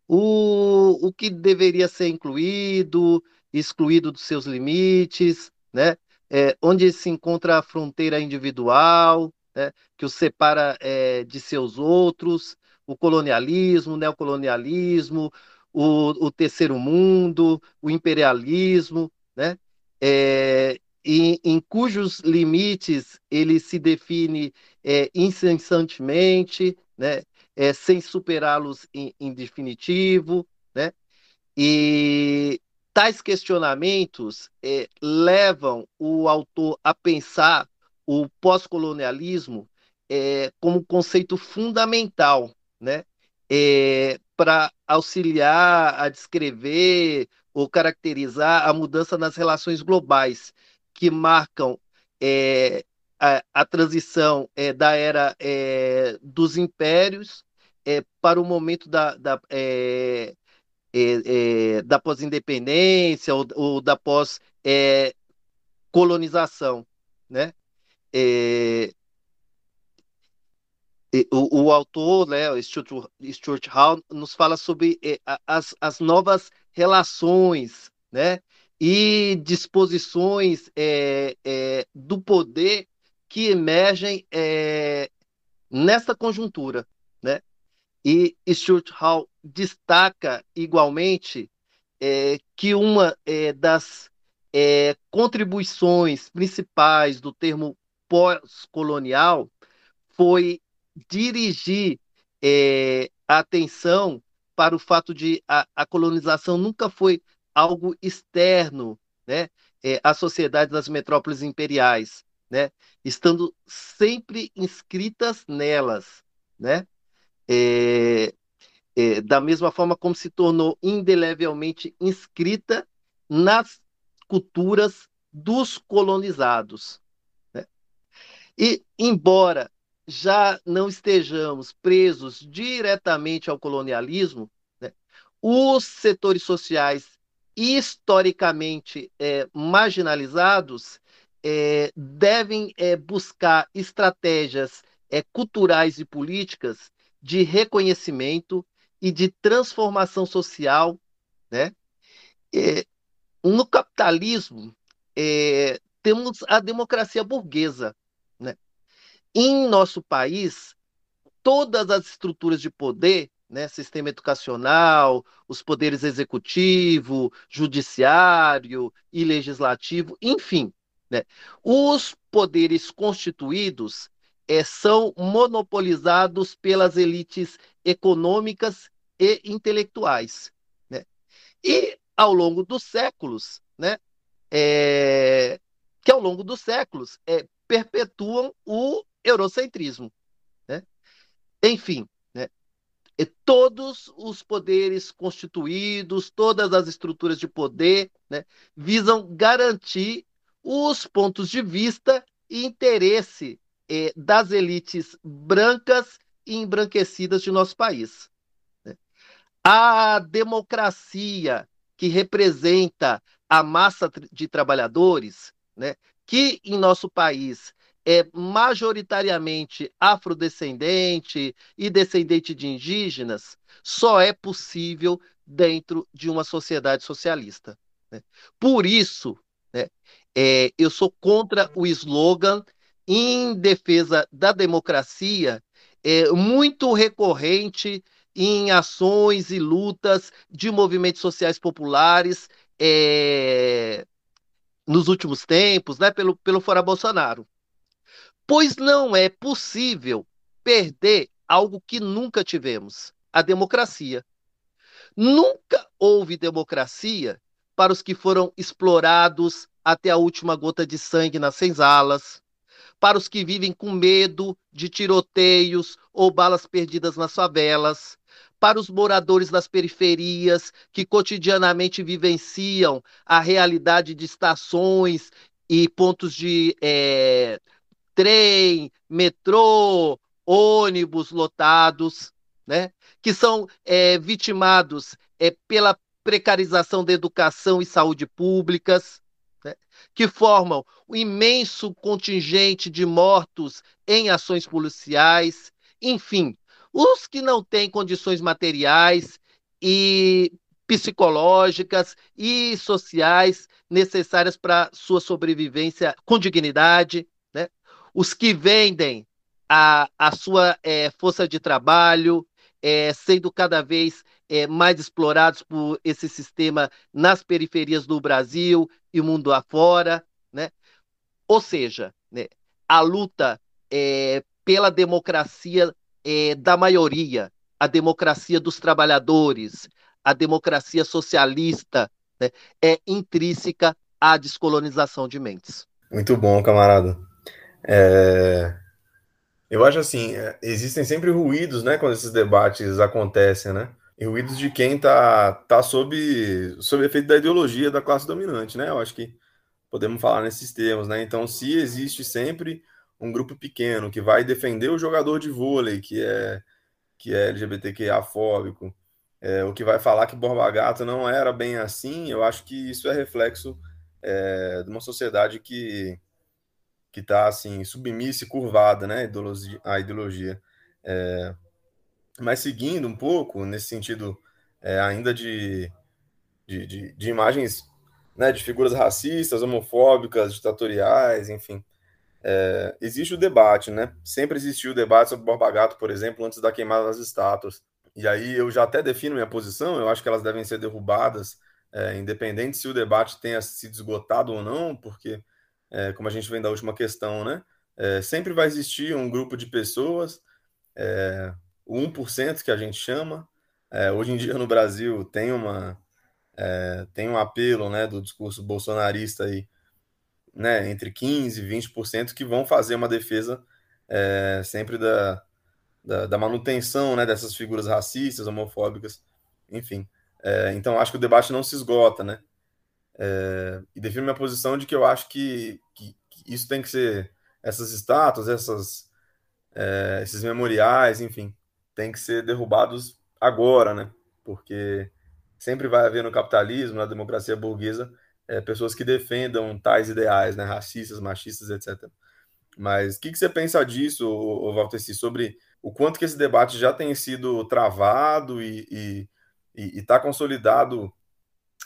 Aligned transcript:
O, 0.08 1.06
o 1.06 1.12
que 1.12 1.30
deveria 1.30 1.88
ser 1.88 2.08
incluído, 2.08 3.22
excluído 3.52 4.10
dos 4.10 4.22
seus 4.22 4.46
limites, 4.46 5.50
né? 5.72 5.96
É, 6.28 6.56
onde 6.60 6.92
se 6.92 7.08
encontra 7.08 7.58
a 7.58 7.62
fronteira 7.62 8.18
individual, 8.18 9.32
né, 9.56 9.72
que 9.96 10.04
o 10.04 10.08
separa 10.10 10.76
é, 10.80 11.24
de 11.24 11.40
seus 11.40 11.78
outros, 11.78 12.58
o 12.86 12.94
colonialismo, 12.94 13.94
o 13.94 13.96
neocolonialismo, 13.96 15.32
o, 15.72 16.26
o 16.26 16.30
terceiro 16.30 16.78
mundo, 16.78 17.60
o 17.80 17.90
imperialismo, 17.90 19.10
né, 19.34 19.58
é, 19.98 20.78
em, 21.02 21.40
em, 21.42 21.58
cujos 21.58 22.20
limites 22.20 23.18
ele 23.30 23.58
se 23.58 23.78
define 23.78 24.52
é, 24.84 25.10
incessantemente, 25.14 26.76
né, 26.98 27.22
é, 27.56 27.72
sem 27.72 28.00
superá-los 28.02 28.86
em, 28.92 29.14
em, 29.18 29.32
definitivo, 29.32 30.46
né, 30.74 30.92
e 31.56 32.60
tais 32.92 33.22
questionamentos 33.22 34.50
é, 34.62 34.86
levam 35.00 35.88
o 35.98 36.28
autor 36.28 36.78
a 36.84 36.94
pensar 36.94 37.66
o 38.06 38.28
pós-colonialismo 38.40 39.68
é, 40.08 40.52
como 40.60 40.84
conceito 40.84 41.36
fundamental, 41.36 42.54
né? 42.80 43.04
É, 43.50 44.18
para 44.36 44.72
auxiliar 44.86 45.98
a 45.98 46.08
descrever 46.08 47.28
ou 47.54 47.68
caracterizar 47.68 48.68
a 48.68 48.72
mudança 48.72 49.16
nas 49.16 49.36
relações 49.36 49.82
globais 49.82 50.52
que 50.92 51.10
marcam 51.10 51.78
é, 52.20 52.84
a, 53.18 53.42
a, 53.54 53.64
transição 53.64 54.48
é, 54.54 54.72
da 54.72 54.92
era 54.92 55.34
é, 55.38 56.18
dos 56.22 56.56
impérios 56.56 57.44
é, 57.84 58.04
para 58.20 58.40
o 58.40 58.44
momento 58.44 58.88
da, 58.88 59.16
da, 59.16 59.40
é, 59.48 60.34
da 61.84 61.98
pós-independência 61.98 63.34
ou, 63.34 63.46
ou, 63.54 63.80
da 63.80 63.96
pós-colonização, 63.96 66.86
né? 67.28 67.52
É, 68.12 68.92
o, 71.32 71.62
o, 71.64 71.72
autor, 71.72 72.26
né, 72.28 72.60
Stuart, 72.60 73.08
Stuart 73.32 73.66
Hall, 73.68 74.02
nos 74.10 74.34
fala 74.34 74.56
sobre 74.56 74.98
é, 75.02 75.18
as, 75.46 75.74
as 75.80 76.00
novas 76.00 76.50
relações 76.72 77.90
né, 78.10 78.40
e 78.80 79.40
disposições 79.42 80.70
é, 80.76 81.36
é, 81.44 81.86
do 81.94 82.20
poder 82.20 82.86
que 83.28 83.48
emergem 83.48 84.26
é, 84.30 85.10
nesta 85.70 86.14
conjuntura. 86.14 86.86
Né? 87.22 87.40
E 88.04 88.36
Stuart 88.52 88.90
Hall 88.90 89.28
destaca 89.42 90.44
igualmente 90.54 91.50
é, 92.00 92.38
que 92.54 92.74
uma 92.74 93.16
é, 93.24 93.52
das 93.52 94.10
contribuições 95.10 96.30
principais 96.30 97.20
do 97.20 97.30
termo 97.30 97.76
pós-colonial 98.08 99.50
foi 100.08 100.60
dirigir 101.08 101.98
é, 102.42 103.10
a 103.28 103.38
atenção 103.38 104.22
para 104.54 104.74
o 104.74 104.78
fato 104.78 105.12
de 105.12 105.42
a, 105.46 105.66
a 105.76 105.84
colonização 105.84 106.56
nunca 106.56 106.88
foi 106.88 107.20
algo 107.54 107.94
externo 108.00 108.98
né, 109.26 109.48
é, 109.82 110.00
às 110.02 110.18
sociedades 110.18 110.72
das 110.72 110.88
metrópoles 110.88 111.42
imperiais, 111.42 112.24
né, 112.50 112.70
estando 113.04 113.54
sempre 113.66 114.50
inscritas 114.56 115.44
nelas. 115.46 116.24
Né? 116.58 116.86
É, 117.48 118.32
é, 118.96 119.20
da 119.20 119.40
mesma 119.40 119.70
forma 119.70 119.94
como 119.96 120.14
se 120.14 120.30
tornou 120.30 120.78
indelevelmente 120.82 121.94
inscrita 122.00 122.86
nas 123.28 123.80
culturas 124.26 125.08
dos 125.30 125.76
colonizados. 125.76 127.00
E, 128.58 128.82
embora 128.98 129.70
já 130.06 130.58
não 130.64 130.88
estejamos 130.88 131.72
presos 131.72 132.38
diretamente 132.40 133.50
ao 133.50 133.58
colonialismo, 133.58 134.50
né, 134.80 134.92
os 135.42 135.84
setores 135.84 136.42
sociais 136.42 137.16
historicamente 137.56 139.10
é, 139.18 139.48
marginalizados 139.52 141.00
é, 141.42 141.92
devem 141.96 142.72
é, 142.76 142.96
buscar 142.96 143.68
estratégias 143.74 144.82
é, 145.10 145.22
culturais 145.32 145.98
e 145.98 146.04
políticas 146.04 146.90
de 147.20 147.42
reconhecimento 147.42 148.64
e 149.00 149.10
de 149.10 149.28
transformação 149.40 150.26
social, 150.26 151.00
né? 151.50 151.72
É, 152.54 152.84
no 153.42 153.66
capitalismo 153.66 154.74
é, 155.14 155.80
temos 156.02 156.38
a 156.48 156.60
democracia 156.60 157.22
burguesa? 157.22 157.94
Em 159.38 159.68
nosso 159.68 160.00
país, 160.00 160.74
todas 161.42 161.90
as 161.90 162.06
estruturas 162.06 162.58
de 162.58 162.70
poder, 162.70 163.30
né, 163.50 163.68
sistema 163.68 164.08
educacional, 164.08 165.22
os 165.46 165.60
poderes 165.62 166.02
executivo, 166.04 167.30
judiciário 167.46 168.90
e 169.12 169.24
legislativo, 169.24 170.16
enfim, 170.22 170.72
né, 171.10 171.22
os 171.62 172.16
poderes 172.30 172.90
constituídos 172.90 174.08
é, 174.48 174.64
são 174.64 175.12
monopolizados 175.18 176.54
pelas 176.54 176.96
elites 176.96 177.58
econômicas 177.84 178.88
e 179.20 179.42
intelectuais. 179.44 180.50
Né? 180.88 181.04
E 181.62 181.98
ao 182.16 182.32
longo 182.32 182.64
dos 182.64 182.84
séculos, 182.84 183.60
né, 183.76 183.98
é, 184.50 185.60
que 186.02 186.10
ao 186.10 186.20
longo 186.22 186.42
dos 186.42 186.62
séculos 186.62 187.18
é, 187.26 187.46
perpetuam 187.68 188.54
o 188.64 189.04
eurocentrismo. 189.26 190.12
Né? 190.68 190.82
Enfim, 191.62 192.08
né, 192.32 192.48
todos 193.44 194.12
os 194.16 194.42
poderes 194.42 195.10
constituídos, 195.10 196.30
todas 196.30 196.72
as 196.72 196.88
estruturas 196.88 197.38
de 197.38 197.48
poder, 197.48 198.10
né, 198.30 198.44
visam 198.76 199.26
garantir 199.34 200.24
os 200.62 201.06
pontos 201.06 201.48
de 201.50 201.60
vista 201.62 202.24
e 202.48 202.64
interesse 202.64 203.60
é, 203.88 204.12
das 204.16 204.50
elites 204.50 205.16
brancas 205.22 206.18
e 206.46 206.56
embranquecidas 206.56 207.42
de 207.42 207.50
nosso 207.50 207.76
país. 207.76 208.30
Né? 208.84 208.96
A 209.62 210.18
democracia 210.20 211.68
que 211.96 212.08
representa 212.08 213.22
a 213.48 213.62
massa 213.62 214.10
de 214.32 214.48
trabalhadores, 214.48 215.52
né, 215.76 215.94
que 216.26 216.60
em 216.64 216.76
nosso 216.76 217.08
país 217.08 217.72
é 218.06 218.24
majoritariamente 218.32 219.92
afrodescendente 219.98 221.54
e 221.76 221.90
descendente 221.90 222.54
de 222.54 222.68
indígenas, 222.68 223.58
só 223.82 224.20
é 224.20 224.32
possível 224.32 225.20
dentro 225.44 226.06
de 226.14 226.30
uma 226.30 226.44
sociedade 226.44 227.02
socialista. 227.02 227.76
Né? 228.10 228.22
Por 228.60 228.86
isso, 228.86 229.36
né, 229.72 229.88
é, 230.36 230.72
eu 230.78 230.88
sou 230.88 231.12
contra 231.20 231.70
o 231.74 231.84
slogan 231.86 232.64
em 233.08 233.54
defesa 233.54 234.26
da 234.30 234.52
democracia 234.52 235.62
é 236.02 236.30
muito 236.30 236.92
recorrente 236.92 238.04
em 238.34 238.70
ações 238.70 239.50
e 239.50 239.58
lutas 239.58 240.30
de 240.48 240.70
movimentos 240.70 241.20
sociais 241.20 241.58
populares 241.58 242.48
é, 242.78 244.06
nos 244.86 245.08
últimos 245.08 245.44
tempos, 245.44 245.98
né, 245.98 246.12
pelo, 246.12 246.36
pelo 246.36 246.60
Fora 246.60 246.82
Bolsonaro. 246.82 247.46
Pois 248.46 248.76
não 248.76 249.16
é 249.16 249.28
possível 249.28 250.24
perder 250.62 251.28
algo 251.48 251.82
que 251.84 251.98
nunca 251.98 252.44
tivemos: 252.44 253.12
a 253.32 253.42
democracia. 253.42 254.24
Nunca 255.16 255.86
houve 255.98 256.36
democracia 256.36 257.40
para 257.74 257.92
os 257.92 258.02
que 258.02 258.14
foram 258.14 258.52
explorados 258.56 259.68
até 259.84 260.10
a 260.10 260.16
última 260.16 260.54
gota 260.56 260.86
de 260.86 260.98
sangue 260.98 261.38
nas 261.38 261.54
senzalas, 261.56 262.40
para 263.00 263.18
os 263.18 263.28
que 263.28 263.44
vivem 263.44 263.72
com 263.72 263.90
medo 263.90 264.56
de 264.72 264.88
tiroteios 264.88 265.96
ou 266.12 266.30
balas 266.30 266.66
perdidas 266.66 267.16
nas 267.16 267.32
favelas, 267.32 268.16
para 268.58 268.78
os 268.78 268.88
moradores 268.88 269.50
das 269.50 269.68
periferias 269.68 270.72
que 270.92 271.04
cotidianamente 271.04 272.02
vivenciam 272.02 273.02
a 273.24 273.40
realidade 273.40 274.14
de 274.14 274.24
estações 274.24 275.30
e 275.68 275.88
pontos 275.88 276.32
de 276.32 276.76
é, 276.80 277.60
trem, 278.16 278.90
metrô, 279.08 280.18
ônibus 280.44 281.30
lotados, 281.30 282.32
né? 282.66 282.90
que 283.22 283.32
são 283.32 283.68
é, 283.84 284.18
vitimados 284.18 285.14
é, 285.38 285.54
pela 285.68 285.96
precarização 286.24 287.04
da 287.04 287.12
educação 287.12 287.80
e 287.80 287.86
saúde 287.86 288.26
públicas, 288.26 289.22
né, 289.64 289.74
que 290.12 290.26
formam 290.26 290.84
um 291.08 291.14
imenso 291.14 291.94
contingente 291.94 292.90
de 292.90 293.06
mortos 293.06 293.80
em 294.08 294.28
ações 294.28 294.66
policiais, 294.66 295.72
enfim, 296.02 296.56
os 296.92 297.28
que 297.28 297.40
não 297.40 297.62
têm 297.62 297.88
condições 297.88 298.40
materiais 298.40 299.38
e 299.80 300.50
psicológicas 300.84 302.16
e 302.36 302.76
sociais 302.76 303.68
necessárias 303.88 304.56
para 304.56 304.90
sua 304.92 305.20
sobrevivência 305.20 306.12
com 306.24 306.40
dignidade? 306.40 307.24
Os 308.16 308.32
que 308.32 308.54
vendem 308.54 309.26
a, 309.68 310.08
a 310.18 310.34
sua 310.34 310.78
é, 310.82 311.10
força 311.18 311.46
de 311.46 311.60
trabalho, 311.60 312.46
é, 312.80 313.12
sendo 313.12 313.52
cada 313.52 313.82
vez 313.82 314.24
é, 314.48 314.66
mais 314.66 314.98
explorados 314.98 315.62
por 315.62 316.00
esse 316.02 316.26
sistema 316.26 316.90
nas 317.12 317.42
periferias 317.42 318.06
do 318.06 318.18
Brasil 318.18 318.88
e 319.12 319.20
mundo 319.20 319.52
afora, 319.52 320.24
né? 320.50 320.70
Ou 321.46 321.60
seja, 321.60 322.14
né, 322.32 322.46
a 322.88 323.02
luta 323.02 323.60
é, 323.90 324.42
pela 324.64 324.90
democracia 324.90 325.94
é, 326.24 326.54
da 326.54 326.74
maioria, 326.74 327.52
a 327.78 327.86
democracia 327.86 328.58
dos 328.58 328.80
trabalhadores, 328.80 329.90
a 330.24 330.32
democracia 330.32 331.04
socialista, 331.04 332.10
né, 332.40 332.48
é 332.82 332.98
intrínseca 333.06 333.94
à 334.18 334.38
descolonização 334.38 335.28
de 335.28 335.38
mentes. 335.38 335.86
Muito 336.10 336.34
bom, 336.34 336.62
camarada. 336.62 337.35
É... 337.86 338.74
Eu 339.68 339.84
acho 339.84 339.98
assim, 339.98 340.34
é, 340.36 340.58
existem 340.62 341.04
sempre 341.04 341.30
ruídos, 341.30 341.82
né, 341.82 341.98
quando 341.98 342.12
esses 342.12 342.30
debates 342.32 343.00
acontecem, 343.00 343.72
né? 343.72 343.90
E 344.18 344.24
ruídos 344.24 344.56
de 344.58 344.70
quem 344.70 344.98
tá, 344.98 345.52
tá 345.52 345.82
sob, 345.82 346.16
sob 346.80 347.04
efeito 347.04 347.26
da 347.28 347.36
ideologia 347.36 347.90
da 347.90 348.00
classe 348.00 348.26
dominante, 348.26 348.78
né? 348.78 348.88
Eu 348.88 348.98
acho 349.00 349.14
que 349.14 349.36
podemos 349.90 350.20
falar 350.20 350.42
nesses 350.42 350.72
termos, 350.72 351.08
né? 351.08 351.22
Então, 351.22 351.46
se 351.46 351.76
existe 351.78 352.24
sempre 352.24 352.82
um 353.20 353.32
grupo 353.32 353.56
pequeno 353.56 354.10
que 354.10 354.20
vai 354.20 354.44
defender 354.44 354.90
o 354.90 354.98
jogador 354.98 355.38
de 355.38 355.50
vôlei 355.50 356.00
que 356.00 356.22
é 356.22 356.62
que 357.18 357.34
é 357.34 357.48
LGBTQIA-fóbico, 357.48 358.94
é, 359.40 359.64
o 359.64 359.72
que 359.72 359.84
vai 359.84 359.98
falar 359.98 360.26
que 360.26 360.36
Borba 360.36 360.70
Gato 360.70 361.04
não 361.04 361.28
era 361.28 361.52
bem 361.52 361.76
assim, 361.76 362.30
eu 362.30 362.44
acho 362.44 362.64
que 362.64 362.90
isso 362.90 363.08
é 363.08 363.14
reflexo 363.14 363.78
é, 364.22 364.82
de 364.82 364.90
uma 364.90 365.00
sociedade 365.00 365.58
que 365.60 366.18
que 367.16 367.20
está 367.20 367.48
assim 367.48 367.82
submissa 367.82 368.44
e 368.44 368.46
curvada, 368.46 369.06
né, 369.06 369.24
ideologia, 369.24 369.80
a 369.82 369.98
ideologia. 369.98 370.60
É, 371.02 371.54
mas 372.38 372.58
seguindo 372.60 373.08
um 373.08 373.16
pouco 373.16 373.64
nesse 373.64 373.86
sentido 373.86 374.38
é, 374.82 375.00
ainda 375.00 375.32
de, 375.32 375.90
de, 376.66 376.86
de, 376.86 377.12
de, 377.14 377.30
imagens 377.30 377.84
né, 378.36 378.52
de 378.52 378.62
figuras 378.62 378.92
racistas, 378.92 379.62
homofóbicas, 379.62 380.52
ditatoriais, 380.52 381.48
enfim. 381.48 381.82
É, 382.44 382.94
existe 383.00 383.32
o 383.32 383.38
debate, 383.38 383.90
né? 383.90 384.12
Sempre 384.22 384.58
existiu 384.58 384.90
o 384.90 384.94
debate 384.94 385.30
sobre 385.30 385.46
Borba 385.46 385.70
Gato, 385.70 385.96
por 385.96 386.10
exemplo, 386.10 386.44
antes 386.44 386.60
da 386.60 386.70
queimada 386.70 387.06
das 387.06 387.16
estátuas. 387.16 387.82
E 388.14 388.28
aí 388.28 388.54
eu 388.54 388.70
já 388.70 388.82
até 388.82 389.02
defino 389.02 389.36
minha 389.36 389.46
posição, 389.46 389.98
eu 389.98 390.06
acho 390.10 390.22
que 390.22 390.28
elas 390.28 390.42
devem 390.42 390.64
ser 390.64 390.76
derrubadas, 390.76 391.58
é, 391.90 392.18
independente 392.18 392.76
se 392.76 392.86
o 392.86 392.92
debate 392.92 393.40
tenha 393.40 393.62
sido 393.62 393.94
esgotado 393.94 394.52
ou 394.52 394.62
não, 394.62 394.94
porque 394.94 395.42
é, 395.96 396.12
como 396.12 396.28
a 396.28 396.30
gente 396.30 396.50
vem 396.50 396.60
da 396.60 396.68
última 396.68 396.94
questão, 396.94 397.42
né? 397.42 397.62
É, 397.96 398.20
sempre 398.20 398.52
vai 398.52 398.66
existir 398.66 399.16
um 399.16 399.30
grupo 399.30 399.56
de 399.56 399.64
pessoas, 399.66 400.42
é, 400.94 401.54
o 401.86 401.96
1% 401.98 402.62
que 402.62 402.70
a 402.70 402.76
gente 402.76 402.98
chama. 402.98 403.48
É, 403.90 404.12
hoje 404.12 404.32
em 404.32 404.36
dia 404.36 404.54
no 404.54 404.66
Brasil 404.66 405.24
tem 405.24 405.52
uma 405.52 405.98
é, 406.58 407.06
tem 407.14 407.28
um 407.30 407.38
apelo 407.38 407.88
né, 407.88 408.06
do 408.06 408.20
discurso 408.20 408.62
bolsonarista 408.62 409.44
aí, 409.44 409.66
né, 410.54 410.90
entre 410.90 411.10
15% 411.10 411.58
e 411.58 411.62
20% 411.62 412.34
que 412.34 412.44
vão 412.44 412.66
fazer 412.66 412.94
uma 412.94 413.08
defesa 413.08 413.62
é, 414.08 414.62
sempre 414.64 414.98
da, 414.98 415.42
da, 416.04 416.26
da, 416.26 416.38
manutenção 416.38 417.16
né, 417.16 417.24
dessas 417.26 417.54
figuras 417.54 417.86
racistas, 417.86 418.46
homofóbicas, 418.46 419.22
enfim. 419.70 420.06
Então 420.76 421.00
acho 421.00 421.10
que 421.10 421.18
o 421.18 421.20
debate 421.20 421.52
não 421.52 421.62
se 421.62 421.74
esgota, 421.74 422.22
né? 422.22 422.38
É, 423.18 423.82
e 423.94 424.00
defino 424.00 424.24
minha 424.24 424.34
posição 424.34 424.76
de 424.76 424.86
que 424.86 424.94
eu 424.94 425.04
acho 425.04 425.28
que, 425.28 425.80
que, 425.94 426.14
que 426.30 426.54
isso 426.54 426.68
tem 426.68 426.82
que 426.82 426.88
ser 426.88 427.32
essas 427.62 427.92
estátuas, 427.92 428.48
essas, 428.48 429.10
é, 429.74 430.20
esses 430.22 430.42
memoriais, 430.44 431.20
enfim, 431.20 431.54
tem 431.94 432.12
que 432.12 432.20
ser 432.20 432.44
derrubados 432.44 433.18
agora, 433.40 433.94
né? 433.94 434.10
Porque 434.44 435.10
sempre 435.58 435.88
vai 435.88 436.06
haver 436.06 436.22
no 436.22 436.30
capitalismo, 436.30 436.98
na 436.98 437.06
democracia 437.06 437.56
burguesa, 437.56 438.12
é, 438.46 438.60
pessoas 438.60 438.94
que 438.94 439.04
defendam 439.04 439.78
tais 439.78 440.08
ideais, 440.08 440.54
né? 440.56 440.64
Racistas, 440.64 441.18
machistas, 441.18 441.70
etc. 441.70 442.08
Mas 442.76 443.16
o 443.16 443.20
que, 443.20 443.32
que, 443.32 443.38
você 443.38 443.48
pensa 443.48 443.84
disso, 443.84 444.28
Walter, 444.74 444.98
sobre 444.98 445.56
o 445.82 445.90
quanto 445.90 446.18
que 446.18 446.24
esse 446.24 446.36
debate 446.36 446.78
já 446.78 446.92
tem 446.92 447.14
sido 447.14 447.64
travado 447.66 448.62
e 448.62 449.28
está 449.74 450.20
consolidado, 450.20 451.12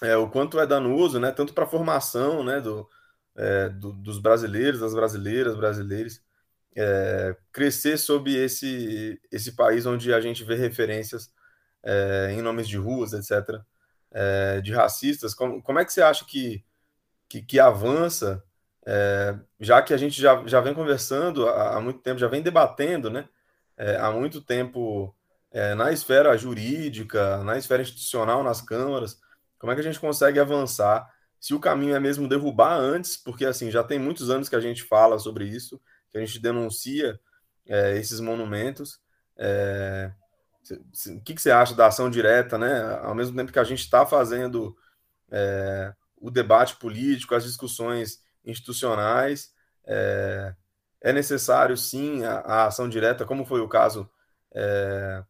é, 0.02 0.16
o 0.16 0.28
quanto 0.30 0.58
é 0.58 0.66
danoso, 0.66 1.20
né? 1.20 1.30
Tanto 1.30 1.52
para 1.54 1.64
a 1.64 1.68
formação, 1.68 2.42
né? 2.44 2.60
Do, 2.60 2.88
é, 3.36 3.68
do, 3.68 3.92
dos 3.92 4.18
brasileiros, 4.18 4.80
das 4.80 4.94
brasileiras, 4.94 5.56
brasileiros, 5.56 6.20
é, 6.76 7.36
crescer 7.52 7.98
sob 7.98 8.34
esse, 8.34 9.20
esse 9.30 9.52
país 9.52 9.86
onde 9.86 10.12
a 10.12 10.20
gente 10.20 10.44
vê 10.44 10.54
referências 10.56 11.32
é, 11.82 12.30
em 12.32 12.42
nomes 12.42 12.68
de 12.68 12.76
ruas, 12.76 13.12
etc., 13.12 13.60
é, 14.10 14.60
de 14.60 14.72
racistas. 14.72 15.34
Como, 15.34 15.62
como 15.62 15.78
é 15.78 15.84
que 15.84 15.92
você 15.92 16.02
acha 16.02 16.24
que, 16.24 16.64
que, 17.28 17.42
que 17.42 17.60
avança, 17.60 18.42
é, 18.86 19.38
já 19.58 19.82
que 19.82 19.94
a 19.94 19.96
gente 19.96 20.20
já, 20.20 20.42
já 20.46 20.60
vem 20.60 20.74
conversando 20.74 21.48
há, 21.48 21.76
há 21.76 21.80
muito 21.80 22.00
tempo, 22.00 22.18
já 22.20 22.28
vem 22.28 22.42
debatendo 22.42 23.10
né, 23.10 23.28
há 23.98 24.10
muito 24.12 24.42
tempo 24.42 25.14
na 25.76 25.90
esfera 25.90 26.36
jurídica, 26.36 27.42
na 27.44 27.58
esfera 27.58 27.82
institucional, 27.82 28.42
nas 28.44 28.60
câmaras, 28.60 29.18
como 29.60 29.70
é 29.70 29.74
que 29.74 29.80
a 29.82 29.84
gente 29.84 30.00
consegue 30.00 30.40
avançar 30.40 31.06
se 31.38 31.54
o 31.54 31.60
caminho 31.60 31.94
é 31.94 32.00
mesmo 32.00 32.26
derrubar 32.26 32.76
antes, 32.76 33.16
porque 33.16 33.44
assim 33.44 33.70
já 33.70 33.84
tem 33.84 33.98
muitos 33.98 34.30
anos 34.30 34.48
que 34.48 34.56
a 34.56 34.60
gente 34.60 34.82
fala 34.82 35.18
sobre 35.18 35.44
isso, 35.44 35.80
que 36.10 36.18
a 36.18 36.20
gente 36.20 36.38
denuncia 36.38 37.20
é, 37.66 37.96
esses 37.96 38.20
monumentos. 38.20 38.98
É, 39.36 40.10
o 41.08 41.20
que, 41.20 41.34
que, 41.34 41.40
você 41.40 41.50
acha 41.50 41.74
da 41.74 41.86
ação 41.86 42.10
direta, 42.10 42.58
né? 42.58 42.98
Ao 43.02 43.14
mesmo 43.14 43.36
tempo 43.36 43.52
que 43.52 43.58
a 43.58 43.64
gente 43.64 43.80
está 43.80 44.04
fazendo 44.04 44.76
é, 45.30 45.94
o 46.16 46.30
debate 46.30 46.76
político, 46.76 47.34
as 47.34 47.44
discussões 47.44 48.22
institucionais, 48.44 49.52
é, 49.86 50.54
é 51.02 51.12
necessário 51.12 51.76
sim 51.76 52.24
a, 52.24 52.40
a, 52.40 52.66
ação 52.66 52.88
direta, 52.88 53.24
como 53.24 53.44
foi 53.44 53.60
o 53.60 53.68
caso 53.68 54.10
é, 54.54 55.22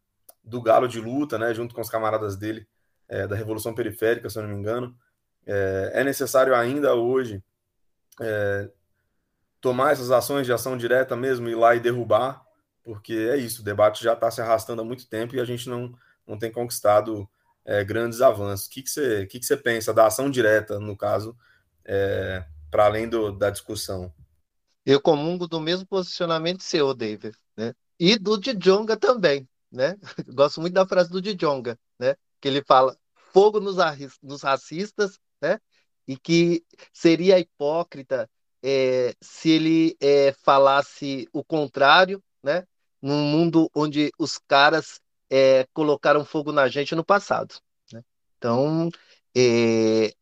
do 0.43 0.63
Galo 0.63 0.89
de 0.89 1.01
Luta, 1.01 1.37
né? 1.37 1.53
Junto 1.53 1.75
com 1.75 1.81
os 1.81 1.91
camaradas 1.91 2.37
dele 2.37 2.67
é, 3.11 3.27
da 3.27 3.35
Revolução 3.35 3.75
Periférica, 3.75 4.31
se 4.31 4.39
eu 4.39 4.45
não 4.45 4.51
me 4.51 4.57
engano. 4.57 4.97
É, 5.45 5.91
é 5.97 6.05
necessário 6.05 6.55
ainda 6.55 6.95
hoje 6.95 7.43
é, 8.21 8.71
tomar 9.61 9.93
essas 9.93 10.11
ações 10.11 10.47
de 10.47 10.53
ação 10.53 10.77
direta 10.77 11.17
mesmo, 11.17 11.49
ir 11.49 11.57
lá 11.57 11.75
e 11.75 11.81
derrubar, 11.81 12.43
porque 12.83 13.13
é 13.33 13.37
isso, 13.37 13.61
o 13.61 13.65
debate 13.65 14.03
já 14.03 14.15
está 14.15 14.31
se 14.31 14.41
arrastando 14.41 14.81
há 14.81 14.85
muito 14.85 15.09
tempo 15.09 15.35
e 15.35 15.41
a 15.41 15.45
gente 15.45 15.69
não, 15.69 15.93
não 16.27 16.39
tem 16.39 16.51
conquistado 16.53 17.29
é, 17.65 17.85
grandes 17.85 18.21
avanços. 18.21 18.67
O 18.67 18.71
que, 18.71 18.83
que, 18.83 18.91
você, 18.91 19.27
que, 19.27 19.41
que 19.41 19.45
você 19.45 19.57
pensa 19.57 19.93
da 19.93 20.07
ação 20.07 20.31
direta, 20.31 20.79
no 20.79 20.97
caso, 20.97 21.37
é, 21.85 22.45
para 22.71 22.87
além 22.87 23.09
do, 23.09 23.33
da 23.33 23.51
discussão? 23.51 24.13
Eu 24.87 25.01
comungo 25.01 25.47
do 25.47 25.61
mesmo 25.61 25.87
posicionamento 25.87 26.63
seu, 26.63 26.95
David, 26.95 27.37
né? 27.57 27.75
E 27.99 28.19
do 28.19 28.39
Djonga 28.39 28.97
também, 28.97 29.47
né? 29.71 29.97
Gosto 30.35 30.61
muito 30.61 30.73
da 30.73 30.87
frase 30.87 31.11
do 31.11 31.21
Djonga, 31.21 31.79
né? 31.99 32.15
Que 32.41 32.49
ele 32.49 32.63
fala 32.67 32.97
fogo 33.33 33.61
nos, 33.61 33.77
nos 34.23 34.43
racistas 34.43 35.19
né? 35.41 35.59
E 36.07 36.17
que 36.17 36.65
seria 36.93 37.39
hipócrita 37.39 38.29
é, 38.63 39.15
se 39.21 39.51
ele 39.51 39.97
é, 40.01 40.33
falasse 40.33 41.29
o 41.33 41.43
contrário, 41.43 42.23
né? 42.43 42.67
Num 43.01 43.23
mundo 43.23 43.71
onde 43.75 44.13
os 44.19 44.39
caras 44.39 45.01
é, 45.31 45.67
colocaram 45.73 46.25
fogo 46.25 46.53
na 46.53 46.69
gente 46.69 46.95
no 46.95 47.05
passado. 47.05 47.55
Né? 47.93 48.05
Então, 48.37 48.91
é, 49.35 50.13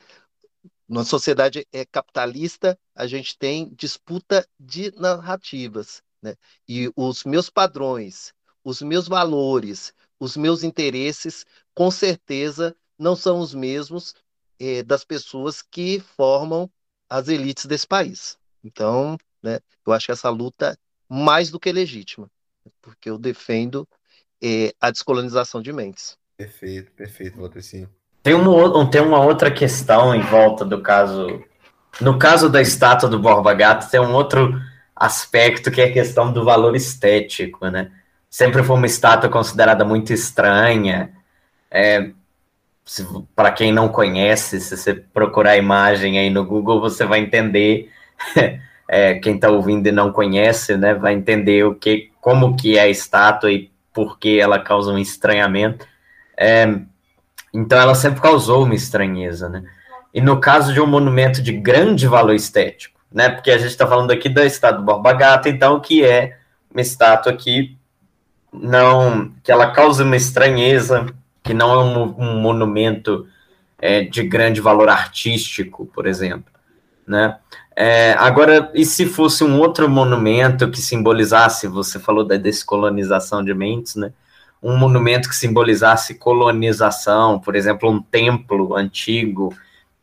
na 0.88 1.05
sociedade 1.05 1.67
é, 1.73 1.85
capitalista, 1.85 2.79
a 2.95 3.07
gente 3.07 3.37
tem 3.37 3.69
disputa 3.75 4.47
de 4.61 4.93
narrativas. 4.95 6.03
Né? 6.23 6.37
E 6.69 6.93
os 6.95 7.25
meus 7.25 7.50
padrões, 7.50 8.33
os 8.62 8.81
meus 8.81 9.09
valores, 9.09 9.93
os 10.21 10.37
meus 10.37 10.62
interesses, 10.62 11.45
com 11.75 11.91
certeza 11.91 12.77
não 12.99 13.14
são 13.14 13.38
os 13.40 13.55
mesmos 13.55 14.14
eh, 14.59 14.83
das 14.83 15.05
pessoas 15.05 15.62
que 15.62 16.00
formam 16.00 16.71
as 17.09 17.28
elites 17.28 17.67
desse 17.67 17.87
país. 17.87 18.37
Então, 18.62 19.17
né, 19.43 19.61
eu 19.87 19.93
acho 19.93 20.07
que 20.07 20.12
essa 20.12 20.28
luta 20.28 20.78
mais 21.09 21.50
do 21.50 21.61
que 21.61 21.73
legítima, 21.73 22.31
porque 22.83 23.09
eu 23.09 23.19
defendo 23.19 23.88
eh, 24.43 24.75
a 24.81 24.90
descolonização 24.90 25.62
de 25.62 25.73
mentes. 25.73 26.17
Perfeito, 26.37 26.93
perfeito, 26.93 27.40
Valtecinho. 27.40 27.88
Tem 28.23 28.35
uma, 28.35 28.90
tem 28.90 29.00
uma 29.00 29.21
outra 29.21 29.50
questão 29.50 30.14
em 30.14 30.21
volta 30.21 30.64
do 30.64 30.83
caso. 30.83 31.43
No 32.00 32.19
caso 32.19 32.49
da 32.49 32.61
estátua 32.61 33.09
do 33.09 33.19
Borba 33.19 33.55
Gato, 33.55 33.90
tem 33.90 33.99
um 33.99 34.12
outro 34.12 34.61
aspecto 34.95 35.71
que 35.71 35.81
é 35.81 35.85
a 35.85 35.93
questão 35.93 36.33
do 36.33 36.45
valor 36.45 36.76
estético, 36.76 37.69
né? 37.69 37.90
Sempre 38.28 38.62
foi 38.62 38.76
uma 38.76 38.87
estátua 38.87 39.31
considerada 39.31 39.85
muito 39.85 40.12
estranha. 40.12 41.12
É, 41.71 42.11
para 43.37 43.52
quem 43.52 43.73
não 43.73 43.88
conhece, 43.88 44.61
se 44.61 44.76
você 44.76 44.95
procurar 44.95 45.52
a 45.52 45.57
imagem 45.57 46.18
aí 46.18 46.30
no 46.30 46.45
Google, 46.45 46.80
você 46.80 47.04
vai 47.04 47.21
entender. 47.21 47.90
é, 48.88 49.14
quem 49.16 49.35
está 49.35 49.50
ouvindo 49.50 49.87
e 49.87 49.92
não 49.92 50.11
conhece, 50.11 50.76
né, 50.76 50.95
vai 50.95 51.12
entender 51.12 51.64
o 51.64 51.75
que, 51.75 52.11
como 52.21 52.57
que 52.57 52.78
é 52.78 52.83
a 52.83 52.88
estátua 52.88 53.52
e 53.52 53.71
por 53.92 54.18
que 54.18 54.40
ela 54.40 54.59
causa 54.59 54.90
um 54.90 54.99
estranhamento. 54.99 55.87
É, 56.37 56.66
então, 57.52 57.78
ela 57.78 57.95
sempre 57.95 58.21
causou 58.21 58.64
uma 58.64 58.75
estranheza, 58.75 59.49
né? 59.49 59.64
E 60.14 60.21
no 60.21 60.40
caso 60.40 60.73
de 60.73 60.80
um 60.80 60.87
monumento 60.87 61.42
de 61.42 61.52
grande 61.52 62.07
valor 62.07 62.35
estético, 62.35 62.99
né? 63.12 63.28
Porque 63.28 63.50
a 63.50 63.59
gente 63.59 63.71
está 63.71 63.87
falando 63.87 64.11
aqui 64.11 64.28
da 64.28 64.45
estátua 64.45 64.78
do 64.78 64.85
Borba 64.85 65.12
Gato, 65.12 65.49
então, 65.49 65.80
que 65.80 66.04
é 66.04 66.38
uma 66.71 66.80
estátua 66.80 67.33
que 67.35 67.76
não, 68.52 69.33
que 69.42 69.52
ela 69.52 69.73
causa 69.73 70.04
uma 70.04 70.16
estranheza, 70.16 71.07
que 71.42 71.54
não 71.54 71.73
é 71.73 71.78
um, 71.85 72.02
um 72.18 72.40
monumento 72.40 73.26
é, 73.80 74.02
de 74.02 74.23
grande 74.23 74.61
valor 74.61 74.88
artístico, 74.88 75.87
por 75.87 76.07
exemplo. 76.07 76.52
Né? 77.07 77.37
É, 77.75 78.12
agora, 78.18 78.71
e 78.75 78.85
se 78.85 79.07
fosse 79.07 79.45
um 79.45 79.59
outro 79.59 79.88
monumento 79.88 80.71
que 80.71 80.80
simbolizasse, 80.80 81.66
você 81.66 81.99
falou 81.99 82.25
da 82.25 82.37
descolonização 82.37 83.45
de 83.45 83.54
mentes, 83.54 83.95
né? 83.97 84.12
um 84.62 84.76
monumento 84.76 85.28
que 85.28 85.37
simbolizasse 85.37 86.16
colonização, 86.16 87.38
por 87.38 87.54
exemplo, 87.54 87.90
um 87.90 88.02
templo 88.02 88.76
antigo 88.76 89.54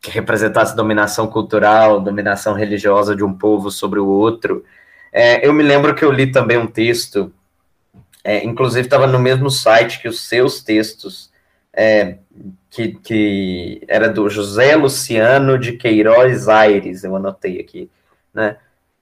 que 0.02 0.12
representasse 0.12 0.76
dominação 0.76 1.28
cultural, 1.28 2.00
dominação 2.00 2.54
religiosa 2.54 3.16
de 3.16 3.24
um 3.24 3.34
povo 3.34 3.70
sobre 3.70 4.00
o 4.00 4.08
outro. 4.08 4.64
É, 5.12 5.46
eu 5.46 5.52
me 5.52 5.64
lembro 5.64 5.96
que 5.96 6.06
eu 6.06 6.12
li 6.12 6.32
também 6.32 6.58
um 6.58 6.68
texto, 6.68 7.34
é, 8.26 8.44
inclusive 8.44 8.88
estava 8.88 9.06
no 9.06 9.20
mesmo 9.20 9.52
site 9.52 10.02
que 10.02 10.08
os 10.08 10.22
seus 10.22 10.64
textos, 10.64 11.32
é, 11.72 12.18
que, 12.72 12.94
que 12.96 13.84
era 13.88 14.10
do 14.10 14.28
José 14.28 14.76
Luciano 14.76 15.60
de 15.60 15.74
Queiroz 15.74 16.50
Aires, 16.50 17.04
eu 17.04 17.16
anotei 17.16 17.60
aqui, 17.60 17.88
né? 18.34 18.58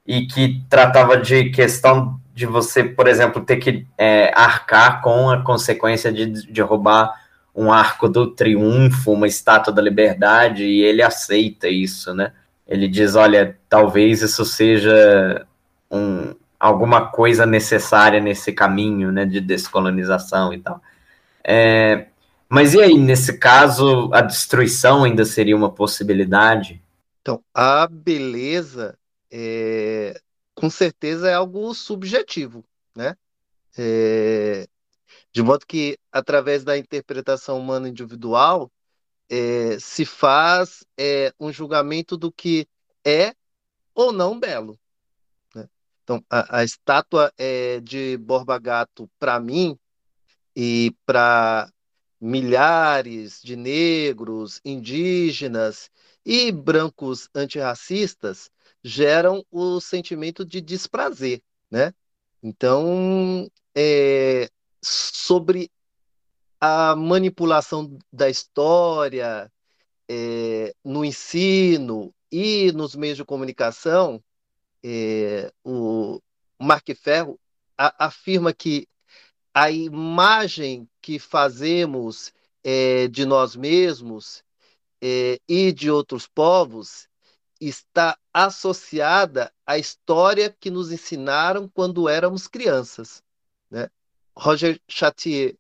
E 0.06 0.28
que 0.28 0.62
tratava 0.70 1.16
de 1.16 1.52
questão 1.52 2.20
de 2.36 2.46
você, 2.46 2.84
por 2.84 3.08
exemplo, 3.08 3.46
ter 3.46 3.56
que 3.58 3.88
é, 3.98 4.30
arcar 4.36 5.02
com 5.02 5.30
a 5.30 5.42
consequência 5.42 6.12
de, 6.12 6.26
de 6.52 6.62
roubar 6.62 7.14
um 7.56 7.72
arco 7.72 8.10
do 8.10 8.28
triunfo, 8.28 9.14
uma 9.14 9.28
estátua 9.28 9.72
da 9.72 9.82
liberdade, 9.82 10.66
e 10.66 10.82
ele 10.82 11.02
aceita 11.02 11.70
isso, 11.70 12.14
né? 12.14 12.34
Ele 12.68 12.90
diz, 12.90 13.16
olha, 13.16 13.58
talvez 13.70 14.22
isso 14.22 14.44
seja 14.44 15.46
um, 15.90 16.34
alguma 16.68 17.10
coisa 17.12 17.46
necessária 17.46 18.20
nesse 18.22 18.54
caminho, 18.54 19.12
né, 19.12 19.26
de 19.26 19.42
descolonização 19.42 20.54
e 20.54 20.60
tal. 20.62 20.82
É, 21.44 22.08
mas 22.50 22.74
e 22.74 22.82
aí, 22.82 22.98
nesse 22.98 23.38
caso, 23.38 24.10
a 24.14 24.22
destruição 24.22 25.04
ainda 25.04 25.26
seria 25.26 25.56
uma 25.56 25.72
possibilidade? 25.74 26.82
Então, 27.22 27.44
a 27.54 27.88
beleza, 27.88 28.98
é, 29.32 30.20
com 30.56 30.70
certeza, 30.70 31.30
é 31.30 31.34
algo 31.34 31.74
subjetivo, 31.74 32.64
né? 32.96 33.16
É, 33.78 34.68
De 35.34 35.42
modo 35.44 35.66
que, 35.68 35.98
através 36.12 36.64
da 36.64 36.78
interpretação 36.78 37.60
humana 37.60 37.90
individual, 37.90 38.72
é, 39.30 39.78
se 39.80 40.06
faz 40.06 40.86
é, 40.98 41.34
um 41.40 41.52
julgamento 41.52 42.18
do 42.18 42.32
que 42.32 42.68
é 43.06 43.34
ou 43.96 44.12
não 44.14 44.40
belo. 44.40 44.80
Então, 46.04 46.24
a, 46.30 46.60
a 46.60 46.64
estátua 46.64 47.32
é, 47.38 47.80
de 47.80 48.18
Borba 48.18 48.60
Gato, 48.60 49.10
para 49.18 49.40
mim, 49.40 49.78
e 50.56 50.96
para 51.06 51.72
milhares 52.20 53.42
de 53.42 53.56
negros, 53.56 54.62
indígenas 54.64 55.90
e 56.26 56.52
brancos 56.52 57.30
antirracistas, 57.36 58.50
geram 58.84 59.46
o 59.52 59.80
sentimento 59.80 60.46
de 60.46 60.62
desprazer, 60.62 61.42
né? 61.72 61.94
Então, 62.42 63.50
é, 63.76 64.50
sobre 64.82 65.72
a 66.60 66.96
manipulação 66.96 67.98
da 68.12 68.30
história 68.30 69.52
é, 70.10 70.74
no 70.84 71.04
ensino 71.04 72.14
e 72.32 72.72
nos 72.74 72.96
meios 72.96 73.18
de 73.18 73.26
comunicação, 73.26 74.22
é, 74.84 75.52
o 75.64 76.20
Mark 76.60 76.88
Ferro 76.96 77.40
a, 77.78 78.06
afirma 78.08 78.54
que 78.54 78.88
a 79.54 79.72
imagem 79.72 80.90
que 81.02 81.20
fazemos 81.20 82.34
é, 82.64 83.08
de 83.08 83.26
nós 83.26 83.56
mesmos 83.56 84.44
é, 85.02 85.40
e 85.48 85.72
de 85.72 85.92
outros 85.92 86.28
povos 86.28 87.08
está 87.60 88.18
associada 88.34 89.54
à 89.66 89.78
história 89.78 90.56
que 90.60 90.70
nos 90.70 90.92
ensinaram 90.92 91.68
quando 91.68 92.10
éramos 92.10 92.48
crianças. 92.48 93.24
Né? 93.70 93.90
Roger 94.36 94.80
Chatier, 94.88 95.56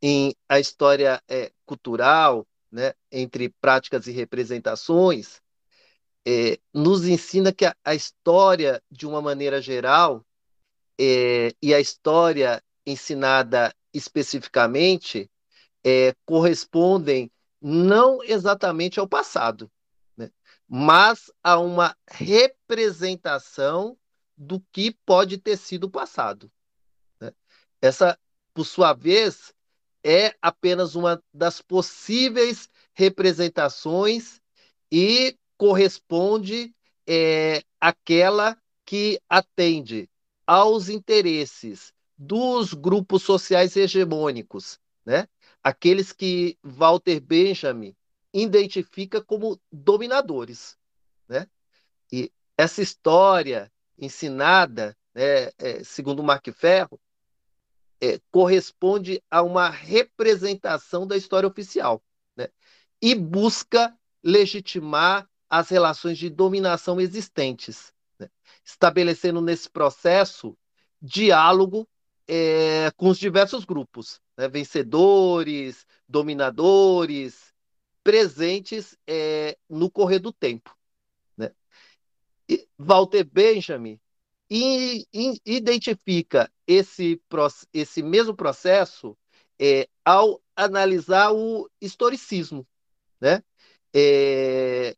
em 0.00 0.34
A 0.48 0.60
História 0.60 1.22
é, 1.28 1.50
Cultural, 1.64 2.46
né, 2.70 2.92
entre 3.10 3.48
práticas 3.48 4.06
e 4.06 4.12
representações, 4.12 5.40
é, 6.26 6.58
nos 6.72 7.04
ensina 7.06 7.52
que 7.52 7.64
a, 7.66 7.76
a, 7.84 7.94
história, 7.94 8.82
de 8.90 9.06
uma 9.06 9.20
maneira 9.20 9.60
geral, 9.60 10.24
é, 10.98 11.54
e 11.62 11.74
a 11.74 11.80
história 11.80 12.62
ensinada 12.86 13.74
especificamente, 13.92 15.30
é, 15.84 16.14
correspondem 16.24 17.30
não 17.60 18.22
exatamente 18.22 18.98
ao 18.98 19.08
passado, 19.08 19.70
mas 20.68 21.30
a 21.42 21.58
uma 21.58 21.96
representação 22.10 23.96
do 24.36 24.60
que 24.72 24.92
pode 25.06 25.38
ter 25.38 25.56
sido 25.56 25.84
o 25.84 25.90
passado. 25.90 26.50
Né? 27.20 27.32
Essa, 27.80 28.18
por 28.52 28.64
sua 28.64 28.92
vez, 28.92 29.54
é 30.02 30.34
apenas 30.42 30.94
uma 30.94 31.22
das 31.32 31.62
possíveis 31.62 32.68
representações 32.92 34.40
e 34.90 35.36
corresponde 35.64 36.74
é, 37.06 37.62
àquela 37.80 38.54
que 38.84 39.18
atende 39.26 40.10
aos 40.46 40.90
interesses 40.90 41.90
dos 42.18 42.74
grupos 42.74 43.22
sociais 43.22 43.74
hegemônicos, 43.74 44.78
né? 45.06 45.26
aqueles 45.62 46.12
que 46.12 46.58
Walter 46.62 47.18
Benjamin 47.18 47.96
identifica 48.30 49.22
como 49.24 49.58
dominadores. 49.72 50.76
Né? 51.26 51.48
E 52.12 52.30
essa 52.58 52.82
história 52.82 53.72
ensinada, 53.96 54.94
né, 55.14 55.50
é, 55.56 55.82
segundo 55.82 56.22
Mark 56.22 56.46
Ferro, 56.52 57.00
é, 58.02 58.20
corresponde 58.30 59.22
a 59.30 59.40
uma 59.40 59.70
representação 59.70 61.06
da 61.06 61.16
história 61.16 61.48
oficial 61.48 62.04
né? 62.36 62.50
e 63.00 63.14
busca 63.14 63.98
legitimar 64.22 65.26
as 65.48 65.68
relações 65.68 66.18
de 66.18 66.28
dominação 66.30 67.00
existentes, 67.00 67.92
né? 68.18 68.28
estabelecendo 68.64 69.40
nesse 69.40 69.68
processo 69.70 70.56
diálogo 71.00 71.88
é, 72.26 72.90
com 72.96 73.08
os 73.08 73.18
diversos 73.18 73.64
grupos, 73.64 74.20
né? 74.36 74.48
vencedores, 74.48 75.86
dominadores, 76.08 77.52
presentes 78.02 78.96
é, 79.06 79.56
no 79.68 79.90
correr 79.90 80.18
do 80.18 80.32
tempo. 80.32 80.76
Né? 81.36 81.50
E 82.48 82.66
Walter 82.78 83.24
Benjamin 83.24 83.98
identifica 85.44 86.50
esse, 86.66 87.20
esse 87.72 88.02
mesmo 88.02 88.36
processo 88.36 89.16
é, 89.58 89.88
ao 90.04 90.40
analisar 90.54 91.32
o 91.32 91.68
historicismo, 91.80 92.66
né? 93.20 93.42
É, 93.92 94.96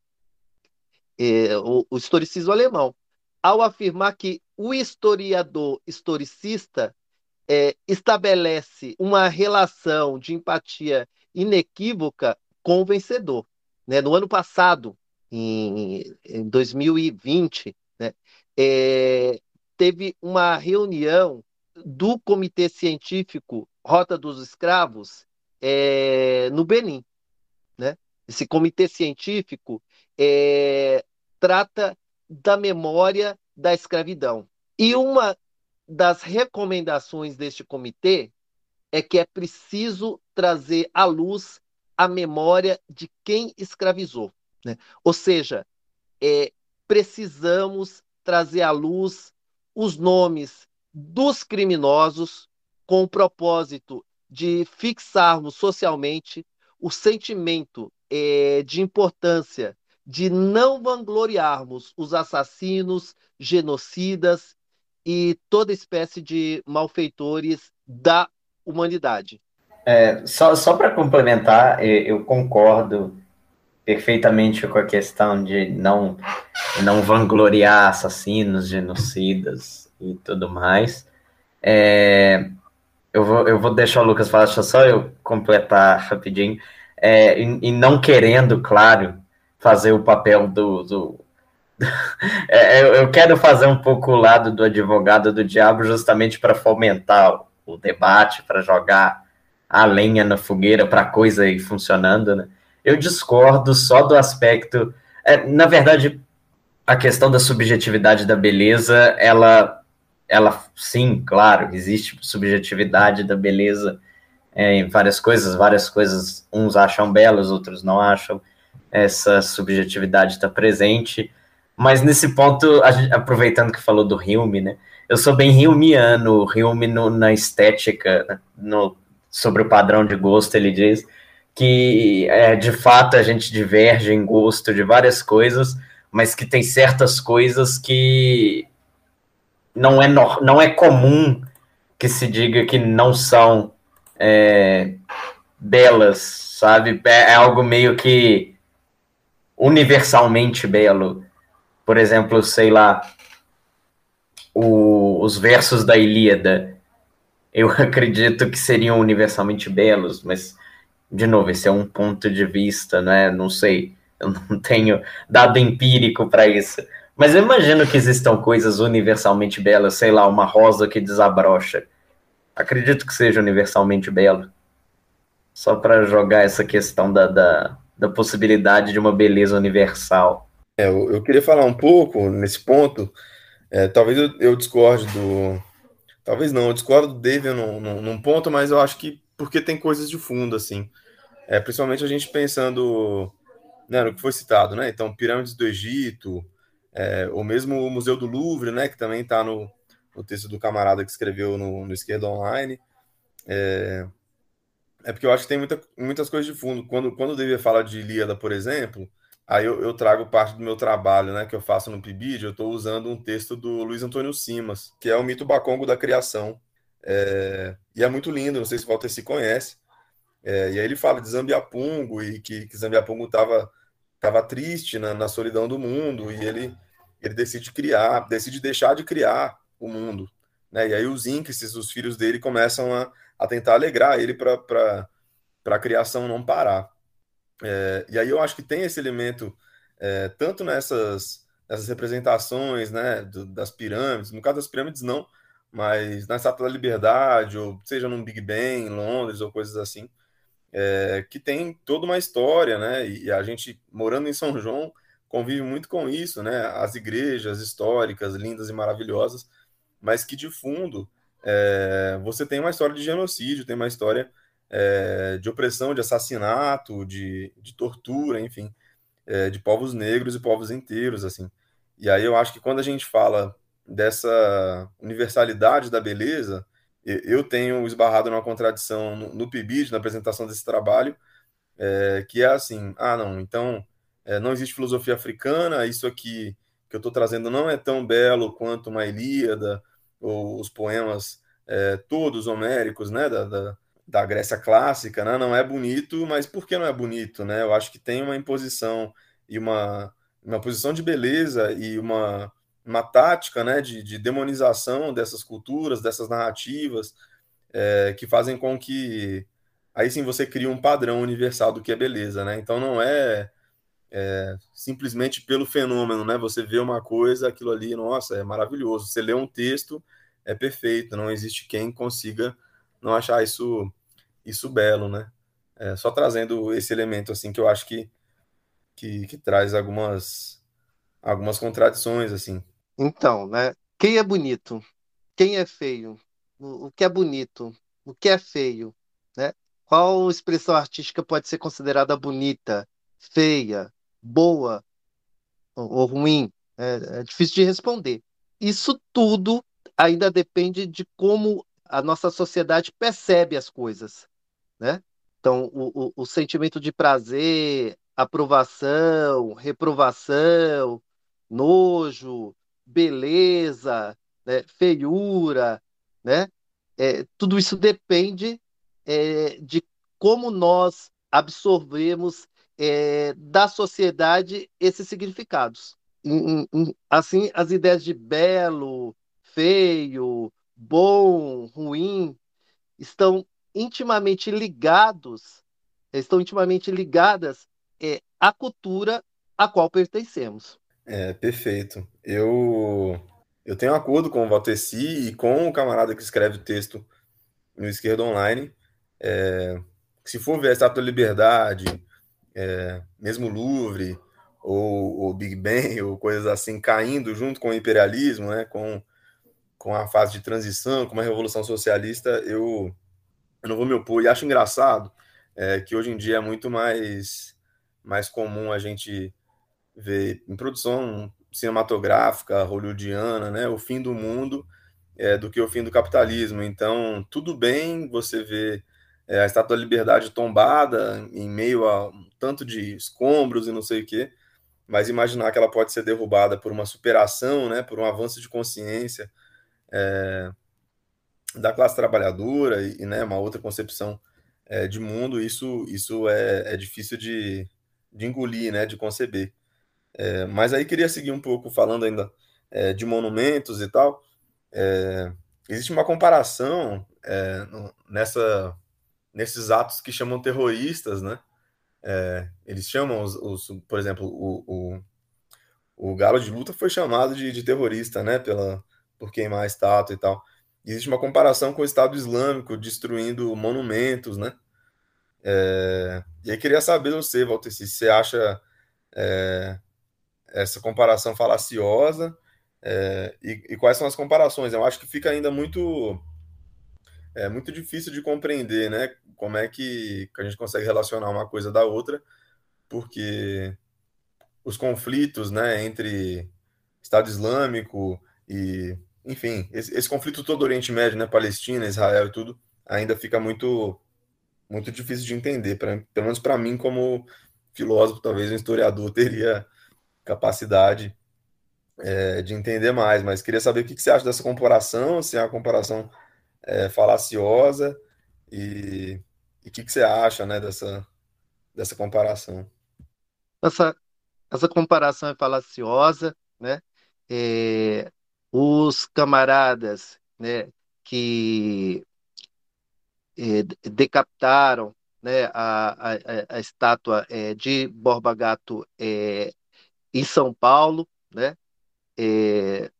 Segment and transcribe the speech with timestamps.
[1.19, 2.95] é, o, o historicismo alemão,
[3.43, 6.95] ao afirmar que o historiador historicista
[7.49, 13.47] é, estabelece uma relação de empatia inequívoca com o vencedor.
[13.87, 14.01] Né?
[14.01, 14.97] No ano passado,
[15.31, 18.13] em, em 2020, né?
[18.57, 19.41] É,
[19.77, 21.45] teve uma reunião
[21.85, 25.27] do Comitê Científico Rota dos Escravos
[26.53, 27.05] no Benin.
[27.77, 27.97] Né?
[28.27, 29.83] Esse comitê científico
[30.19, 31.05] é,
[31.39, 31.97] trata
[32.29, 34.49] da memória da escravidão.
[34.79, 35.37] E uma
[35.89, 38.33] das recomendações deste comitê
[38.91, 41.61] é que é preciso trazer à luz
[41.97, 44.33] a memória de quem escravizou.
[44.65, 44.77] Né?
[45.03, 45.67] Ou seja,
[46.21, 46.53] é,
[46.87, 49.33] precisamos trazer à luz
[49.75, 52.49] os nomes dos criminosos
[52.87, 56.45] com o propósito de fixarmos socialmente
[56.81, 59.77] o sentimento é, de importância
[60.07, 64.55] de não vangloriarmos os assassinos, genocidas
[65.05, 68.29] e toda espécie de malfeitores da
[68.65, 69.41] humanidade.
[69.85, 73.17] É, só só para complementar, eu concordo
[73.85, 76.17] perfeitamente com a questão de não,
[76.83, 81.07] não vangloriar assassinos, genocidas e tudo mais.
[81.63, 82.51] É,
[83.13, 86.59] eu, vou, eu vou deixar o Lucas falar, deixa só eu completar rapidinho.
[86.97, 89.15] É, e, e, não querendo, claro,
[89.67, 90.85] fazer o papel do.
[90.85, 91.21] do
[92.49, 97.41] é, eu, quero fazer um pouco o lado do advogado do diabo justamente para fomentar
[97.67, 99.25] o debate, para jogar
[99.69, 102.47] a lenha na fogueira para a coisa ir funcionando, né?
[102.85, 104.95] Eu discordo só do aspecto.
[105.25, 106.21] É, na verdade,
[106.87, 109.81] a questão da subjetividade da beleza, ela,
[110.29, 113.99] ela sim, claro, existe subjetividade da beleza
[114.55, 118.41] é, em várias coisas, várias coisas uns acham belas, outros não acham.
[118.97, 121.31] Essa subjetividade está presente.
[121.77, 122.83] Mas nesse ponto,
[123.13, 124.77] aproveitando que falou do Hilme, né?
[125.07, 128.97] Eu sou bem Hilmiano, Hilme no, na estética, no
[129.31, 131.05] sobre o padrão de gosto, ele diz
[131.55, 135.77] que é, de fato a gente diverge em gosto de várias coisas,
[136.11, 138.67] mas que tem certas coisas que
[139.75, 141.43] não é, no, não é comum
[141.99, 143.73] que se diga que não são
[144.19, 144.95] é,
[145.59, 146.19] belas,
[146.59, 146.99] sabe?
[147.05, 148.56] É, é algo meio que
[149.57, 151.25] universalmente belo.
[151.85, 153.01] Por exemplo, sei lá,
[154.53, 156.77] o, os versos da Ilíada,
[157.53, 160.57] eu acredito que seriam universalmente belos, mas,
[161.11, 163.31] de novo, esse é um ponto de vista, né?
[163.31, 166.83] Não sei, eu não tenho dado empírico para isso.
[167.17, 171.85] Mas eu imagino que existam coisas universalmente belas, sei lá, uma rosa que desabrocha.
[172.55, 174.51] Acredito que seja universalmente belo.
[175.55, 180.49] Só para jogar essa questão da, da, da, possibilidade de uma beleza universal.
[180.79, 183.13] É, eu, eu queria falar um pouco nesse ponto.
[183.71, 185.63] É, talvez eu, eu, discorde do.
[186.25, 189.61] Talvez não, eu discordo do David num, num, num, ponto, mas eu acho que porque
[189.61, 190.91] tem coisas de fundo, assim.
[191.47, 193.33] É, principalmente a gente pensando
[193.89, 194.89] né, no que foi citado, né?
[194.89, 196.45] Então, pirâmides do Egito,
[196.93, 199.71] é, ou mesmo o Museu do Louvre, né, que também está no,
[200.15, 202.81] no, texto do camarada que escreveu no, no Esquerda Online.
[203.47, 204.07] É,
[205.07, 206.85] é, porque eu acho que tem muita, muitas coisas de fundo.
[206.85, 209.09] Quando, quando o David fala de Ilíada, por exemplo,
[209.47, 212.51] aí eu, eu, trago parte do meu trabalho, né, que eu faço no PIBID, eu
[212.51, 216.61] estou usando um texto do Luiz Antônio Simas, que é o mito bacongo da criação.
[217.05, 219.77] É, e é muito lindo, não sei se o Walter se conhece.
[220.43, 223.71] É, e aí ele fala de Zambiapungo e que, que Zambiapungo estava
[224.21, 226.77] tava triste na, na solidão do mundo e ele
[227.23, 230.29] ele decide criar, decide deixar de criar o mundo.
[230.71, 230.89] Né?
[230.89, 235.09] E aí os índices, os filhos dele, começam a, a tentar alegrar ele para
[235.67, 236.91] a criação não parar.
[237.63, 239.57] É, e aí eu acho que tem esse elemento,
[239.99, 245.27] é, tanto nessas, nessas representações né, do, das pirâmides, no caso das pirâmides não,
[245.73, 250.09] mas na Estátua da Liberdade, ou seja num Big Ben em Londres, ou coisas assim,
[250.73, 253.09] é, que tem toda uma história, né?
[253.09, 254.93] E a gente, morando em São João,
[255.29, 256.67] convive muito com isso, né?
[256.67, 259.49] As igrejas históricas, lindas e maravilhosas,
[260.01, 261.09] mas que de fundo
[261.47, 264.29] é, você tem uma história de genocídio, tem uma história
[264.69, 268.75] é, de opressão, de assassinato, de, de tortura, enfim,
[269.25, 271.49] é, de povos negros e povos inteiros, assim.
[271.99, 273.55] E aí eu acho que quando a gente fala
[273.87, 276.67] dessa universalidade da beleza,
[277.05, 281.17] eu tenho esbarrado numa contradição no, no PIBID, na apresentação desse trabalho,
[281.79, 283.87] é, que é assim, ah, não, então
[284.25, 286.57] é, não existe filosofia africana, isso aqui
[286.89, 289.83] que eu estou trazendo não é tão belo quanto uma Ilíada
[290.21, 293.77] os poemas é, todos homéricos, né, da, da,
[294.07, 297.63] da, Grécia clássica, né, não é bonito, mas por que não é bonito, né?
[297.63, 299.13] Eu acho que tem uma imposição
[299.49, 302.53] e uma, uma posição de beleza e uma,
[302.85, 307.15] uma tática, né, de, de demonização dessas culturas, dessas narrativas,
[307.73, 309.47] é, que fazem com que
[309.95, 312.59] aí sim você cria um padrão universal do que é beleza, né?
[312.59, 313.51] Então não é
[314.19, 316.39] é, simplesmente pelo fenômeno, né?
[316.39, 319.07] Você vê uma coisa, aquilo ali, nossa, é maravilhoso.
[319.07, 320.03] Você lê um texto,
[320.43, 321.15] é perfeito.
[321.19, 322.57] Não existe quem consiga
[322.99, 323.93] não achar isso
[324.45, 325.31] isso belo, né?
[325.77, 328.09] É, só trazendo esse elemento assim que eu acho que
[328.95, 330.65] que, que traz algumas
[331.21, 332.65] algumas contradições assim.
[332.97, 333.75] Então, né?
[333.99, 334.83] Quem é bonito?
[335.37, 336.19] Quem é feio?
[336.59, 337.71] O, o que é bonito?
[338.03, 338.95] O que é feio?
[339.37, 339.53] Né?
[339.85, 343.93] Qual expressão artística pode ser considerada bonita, feia,
[344.27, 344.85] boa
[345.75, 346.53] ou ruim?
[346.77, 348.23] É, é difícil de responder.
[348.61, 349.65] Isso tudo
[349.97, 354.27] ainda depende de como a nossa sociedade percebe as coisas,
[354.79, 355.03] né?
[355.39, 361.01] Então, o, o, o sentimento de prazer, aprovação, reprovação,
[361.49, 364.65] nojo, beleza, né?
[364.77, 365.81] feiura,
[366.25, 366.49] né?
[366.99, 368.61] É, tudo isso depende
[369.05, 369.85] é, de
[370.19, 375.97] como nós absorvemos é, da sociedade esses significados.
[377.09, 382.37] Assim, as ideias de belo, feio, bom, ruim
[382.99, 385.63] estão intimamente ligados,
[386.13, 387.69] estão intimamente ligadas
[388.01, 389.23] é, à cultura
[389.57, 390.79] a qual pertencemos.
[391.07, 392.07] É, perfeito.
[392.25, 393.21] Eu
[393.65, 397.05] eu tenho um acordo com o Valteci e com o camarada que escreve o texto
[397.77, 398.73] no Esquerda Online.
[399.21, 399.81] É,
[400.25, 401.85] se for ver a Estátua da Liberdade,
[402.57, 404.19] é, mesmo Louvre
[404.63, 409.01] ou Big Bang ou coisas assim caindo junto com o imperialismo, né, com,
[409.79, 412.93] com a fase de transição, com uma revolução socialista, eu,
[413.63, 414.23] eu não vou me opor.
[414.23, 415.13] E acho engraçado
[415.55, 417.55] é, que hoje em dia é muito mais,
[418.03, 419.33] mais comum a gente
[419.95, 424.67] ver em produção cinematográfica, hollywoodiana, né, o fim do mundo
[425.17, 426.63] é, do que o fim do capitalismo.
[426.63, 428.85] Então, tudo bem você ver
[429.29, 434.03] é, a Estátua da Liberdade tombada em meio a tanto de escombros e não sei
[434.03, 434.33] o quê,
[434.87, 438.49] mas imaginar que ela pode ser derrubada por uma superação, né, por um avanço de
[438.49, 439.31] consciência,
[439.93, 440.51] é,
[441.55, 444.21] da classe trabalhadora e, né, uma outra concepção
[444.67, 447.69] é, de mundo, isso, isso é, é difícil de,
[448.13, 449.53] de engolir, né, de conceber.
[450.15, 452.31] É, mas aí queria seguir um pouco falando ainda
[452.71, 454.23] é, de monumentos e tal.
[454.73, 455.33] É,
[455.69, 457.67] existe uma comparação é,
[458.09, 458.77] nessa,
[459.33, 461.39] nesses atos que chamam terroristas, né?
[462.09, 465.03] É, eles chamam os, os, por exemplo, o, o,
[465.97, 468.39] o, galo de luta foi chamado de, de terrorista, né?
[468.39, 468.83] Pela,
[469.19, 470.41] por queimar a estátua e tal.
[470.85, 474.55] Existe uma comparação com o Estado Islâmico destruindo monumentos, né?
[475.43, 478.61] É, e aí queria saber de você, Walter, se você acha
[479.17, 479.81] é,
[480.49, 482.39] essa comparação falaciosa
[482.81, 484.73] é, e, e, quais são as comparações.
[484.73, 486.23] Eu acho que fica ainda muito
[487.37, 489.15] é muito difícil de compreender, né?
[489.37, 492.23] Como é que, a gente consegue relacionar uma coisa da outra,
[492.89, 493.77] porque
[494.65, 496.51] os conflitos, né, entre
[497.03, 502.33] Estado Islâmico e, enfim, esse, esse conflito todo do Oriente Médio, né, Palestina, Israel e
[502.33, 504.01] tudo, ainda fica muito
[504.69, 507.25] muito difícil de entender, pra, pelo menos para mim como
[507.73, 509.65] filósofo, talvez um historiador teria
[510.25, 511.17] capacidade
[512.01, 515.37] é, de entender mais, mas queria saber o que, que você acha dessa comparação, se
[515.37, 516.11] é uma comparação
[516.67, 517.99] é, falaciosa
[518.51, 519.21] e
[519.65, 521.07] o que, que você acha né, dessa,
[521.75, 522.69] dessa comparação?
[523.63, 523.97] Essa,
[524.51, 526.81] essa comparação é falaciosa, né?
[527.29, 528.11] É,
[528.53, 530.69] os camaradas né,
[531.03, 532.07] que
[533.37, 539.53] é, decapitaram né, a, a, a estátua é, de Borba Gato é,
[540.15, 541.57] em São Paulo, né?
[542.17, 542.91] É,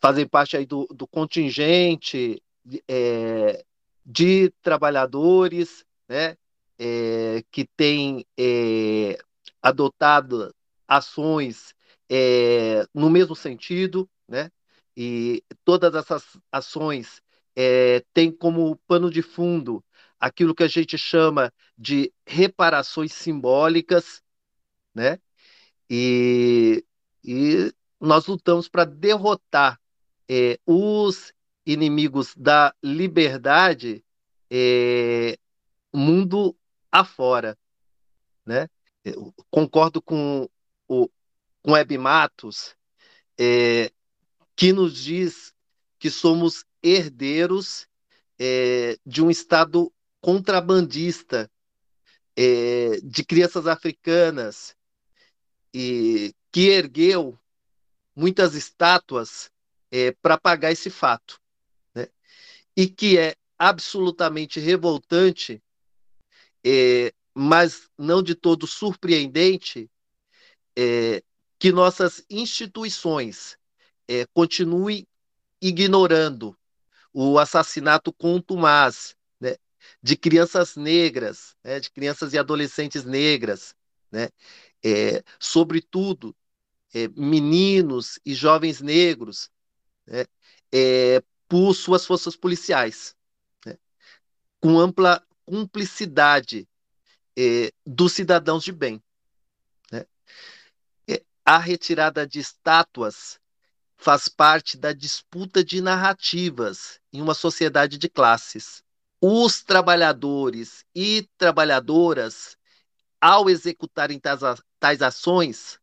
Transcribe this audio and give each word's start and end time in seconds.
fazem 0.00 0.26
parte 0.26 0.56
aí 0.56 0.66
do, 0.66 0.86
do 0.88 1.06
contingente 1.06 2.42
é, 2.88 3.64
de 4.04 4.50
trabalhadores 4.62 5.84
né, 6.08 6.36
é, 6.78 7.44
que 7.50 7.64
têm 7.64 8.26
é, 8.38 9.18
adotado 9.60 10.54
ações 10.86 11.74
é, 12.10 12.84
no 12.92 13.08
mesmo 13.08 13.34
sentido, 13.34 14.08
né, 14.28 14.50
e 14.96 15.42
todas 15.64 15.94
essas 15.94 16.36
ações 16.50 17.22
é, 17.56 18.04
têm 18.12 18.30
como 18.30 18.76
pano 18.86 19.10
de 19.10 19.22
fundo 19.22 19.82
aquilo 20.18 20.54
que 20.54 20.62
a 20.62 20.68
gente 20.68 20.98
chama 20.98 21.52
de 21.76 22.12
reparações 22.26 23.12
simbólicas, 23.12 24.22
né, 24.94 25.18
e, 25.88 26.84
e 27.24 27.72
nós 28.00 28.26
lutamos 28.26 28.68
para 28.68 28.84
derrotar 28.84 29.80
é, 30.28 30.58
os 30.66 31.32
inimigos 31.64 32.34
da 32.36 32.74
liberdade 32.82 34.04
é, 34.50 35.38
mundo 35.92 36.56
afora, 36.90 37.56
né? 38.44 38.68
Eu 39.04 39.34
concordo 39.50 40.00
com 40.00 40.48
o 40.88 41.08
com 41.62 41.76
Hebe 41.76 41.96
Matos, 41.96 42.74
é, 43.38 43.92
que 44.56 44.72
nos 44.72 44.96
diz 44.96 45.54
que 45.98 46.10
somos 46.10 46.64
herdeiros 46.82 47.86
é, 48.38 48.98
de 49.06 49.22
um 49.22 49.30
Estado 49.30 49.92
contrabandista 50.20 51.48
é, 52.36 52.98
de 53.02 53.24
crianças 53.24 53.66
africanas 53.68 54.76
e 55.72 56.34
que 56.50 56.68
ergueu 56.68 57.38
muitas 58.14 58.54
estátuas 58.54 59.50
é, 59.90 60.12
para 60.20 60.36
pagar 60.36 60.72
esse 60.72 60.90
fato 60.90 61.41
e 62.76 62.88
que 62.88 63.18
é 63.18 63.34
absolutamente 63.58 64.58
revoltante, 64.58 65.62
é, 66.64 67.12
mas 67.34 67.88
não 67.96 68.22
de 68.22 68.34
todo 68.34 68.66
surpreendente, 68.66 69.90
é, 70.76 71.22
que 71.58 71.70
nossas 71.70 72.24
instituições 72.28 73.56
é, 74.08 74.26
continuem 74.34 75.06
ignorando 75.60 76.58
o 77.12 77.38
assassinato 77.38 78.12
contumaz 78.12 79.14
né, 79.38 79.56
de 80.02 80.16
crianças 80.16 80.76
negras, 80.76 81.54
né, 81.62 81.78
de 81.78 81.90
crianças 81.90 82.32
e 82.32 82.38
adolescentes 82.38 83.04
negras, 83.04 83.74
né, 84.10 84.28
é, 84.84 85.22
sobretudo 85.38 86.34
é, 86.92 87.06
meninos 87.08 88.18
e 88.24 88.34
jovens 88.34 88.80
negros, 88.80 89.50
né, 90.06 90.24
é, 90.72 91.22
por 91.52 91.74
suas 91.74 92.06
forças 92.06 92.34
policiais, 92.34 93.14
né? 93.66 93.76
com 94.58 94.80
ampla 94.80 95.22
cumplicidade 95.44 96.66
é, 97.36 97.70
dos 97.84 98.14
cidadãos 98.14 98.64
de 98.64 98.72
bem. 98.72 99.02
Né? 99.90 100.06
É, 101.06 101.22
a 101.44 101.58
retirada 101.58 102.26
de 102.26 102.40
estátuas 102.40 103.38
faz 103.98 104.30
parte 104.30 104.78
da 104.78 104.94
disputa 104.94 105.62
de 105.62 105.82
narrativas 105.82 106.98
em 107.12 107.20
uma 107.20 107.34
sociedade 107.34 107.98
de 107.98 108.08
classes. 108.08 108.82
Os 109.20 109.62
trabalhadores 109.62 110.86
e 110.94 111.28
trabalhadoras, 111.36 112.56
ao 113.20 113.50
executarem 113.50 114.18
tais, 114.18 114.40
tais 114.80 115.02
ações, 115.02 115.78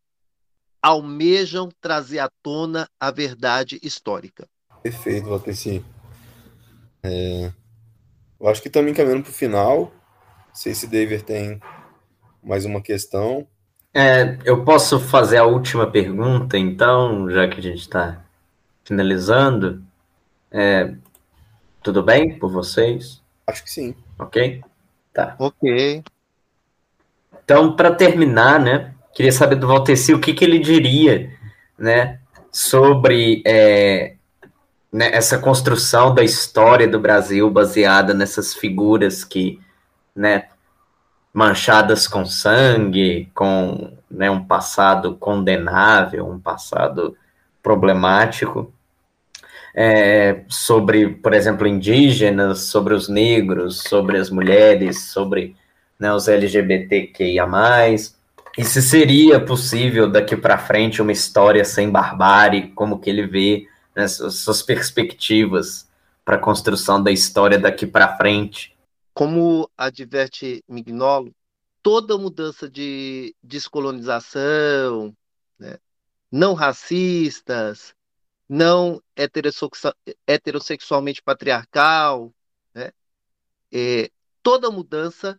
almejam 0.82 1.70
trazer 1.80 2.18
à 2.18 2.30
tona 2.42 2.90
a 3.00 3.12
verdade 3.12 3.80
histórica. 3.84 4.50
Perfeito, 4.82 5.30
Valteci. 5.30 5.84
É, 7.04 7.52
eu 8.39 8.48
acho 8.48 8.62
que 8.62 8.68
estamos 8.68 8.92
encaminhando 8.92 9.24
para 9.24 9.32
o 9.32 9.34
final. 9.34 9.94
Não 10.48 10.56
sei 10.56 10.74
se 10.74 10.88
David 10.88 11.24
tem 11.24 11.62
mais 12.44 12.65
uma 12.65 12.82
questão. 12.82 13.48
É, 13.94 14.38
eu 14.46 14.63
posso 14.63 15.00
fazer 15.00 15.38
a 15.38 15.46
última 15.46 15.89
pergunta, 15.89 16.58
então, 16.58 17.30
já 17.30 17.48
que 17.48 17.60
a 17.60 17.63
gente 17.63 17.80
está 17.80 18.24
finalizando. 18.84 19.84
É, 20.52 20.94
tudo 21.84 22.04
bem 22.04 22.38
por 22.38 22.52
vocês? 22.52 23.22
Acho 23.46 23.63
que 23.63 23.72
sim. 23.72 23.96
Ok? 24.18 24.62
Tá. 25.13 25.36
Ok. 25.39 26.04
Então, 27.44 27.76
para 27.76 27.96
terminar, 27.96 28.60
né, 28.60 28.94
queria 29.13 29.32
saber 29.32 29.56
do 29.56 29.68
Valteci 29.68 30.13
o 30.13 30.20
que, 30.20 30.34
que 30.34 30.46
ele 30.46 30.60
diria, 30.60 31.36
né, 31.78 32.20
sobre 32.52 33.42
é, 33.46 34.15
né, 34.91 35.10
essa 35.13 35.38
construção 35.38 36.13
da 36.13 36.23
história 36.23 36.88
do 36.88 36.99
Brasil 36.99 37.49
baseada 37.49 38.13
nessas 38.13 38.54
figuras 38.54 39.23
que, 39.23 39.60
né, 40.15 40.47
manchadas 41.34 42.08
com 42.08 42.25
sangue, 42.25 43.30
com 43.34 43.93
né, 44.10 44.30
um 44.30 44.43
passado 44.43 45.15
condenável, 45.15 46.28
um 46.28 46.39
passado 46.39 47.15
problemático, 47.62 48.73
é, 49.75 50.41
sobre, 50.47 51.08
por 51.08 51.34
exemplo, 51.34 51.67
indígenas, 51.67 52.63
sobre 52.63 52.93
os 52.93 53.08
negros, 53.08 53.84
sobre 53.84 54.17
as 54.17 54.30
mulheres, 54.30 55.12
sobre 55.12 55.56
né, 55.99 56.12
os 56.12 56.28
LGBTQIA+, 56.28 57.47
e 58.58 58.63
se 58.65 58.82
seria 58.82 59.39
possível 59.39 60.10
daqui 60.10 60.36
para 60.36 60.58
frente 60.58 61.02
uma 61.02 61.12
história 61.12 61.63
sem 61.63 61.89
barbárie, 61.89 62.69
como 62.69 62.99
que 62.99 63.10
ele 63.10 63.28
vê 63.28 63.67
né, 64.00 64.08
suas 64.08 64.64
perspectivas 64.64 65.90
para 66.24 66.38
a 66.38 66.40
construção 66.40 67.04
da 67.04 67.12
história 67.12 67.60
daqui 67.60 67.86
para 67.86 68.16
frente. 68.16 68.74
Como 69.14 69.70
adverte 69.78 70.64
Mignolo, 70.70 71.36
toda 71.84 72.18
mudança 72.18 72.70
de 72.70 73.36
descolonização, 73.44 75.14
né, 75.58 75.78
não 76.32 76.54
racistas, 76.54 77.94
não 78.48 79.04
heterossexualmente 80.26 81.22
patriarcal. 81.22 82.34
Né? 82.74 82.92
É, 83.70 84.10
toda 84.42 84.72
mudança 84.72 85.38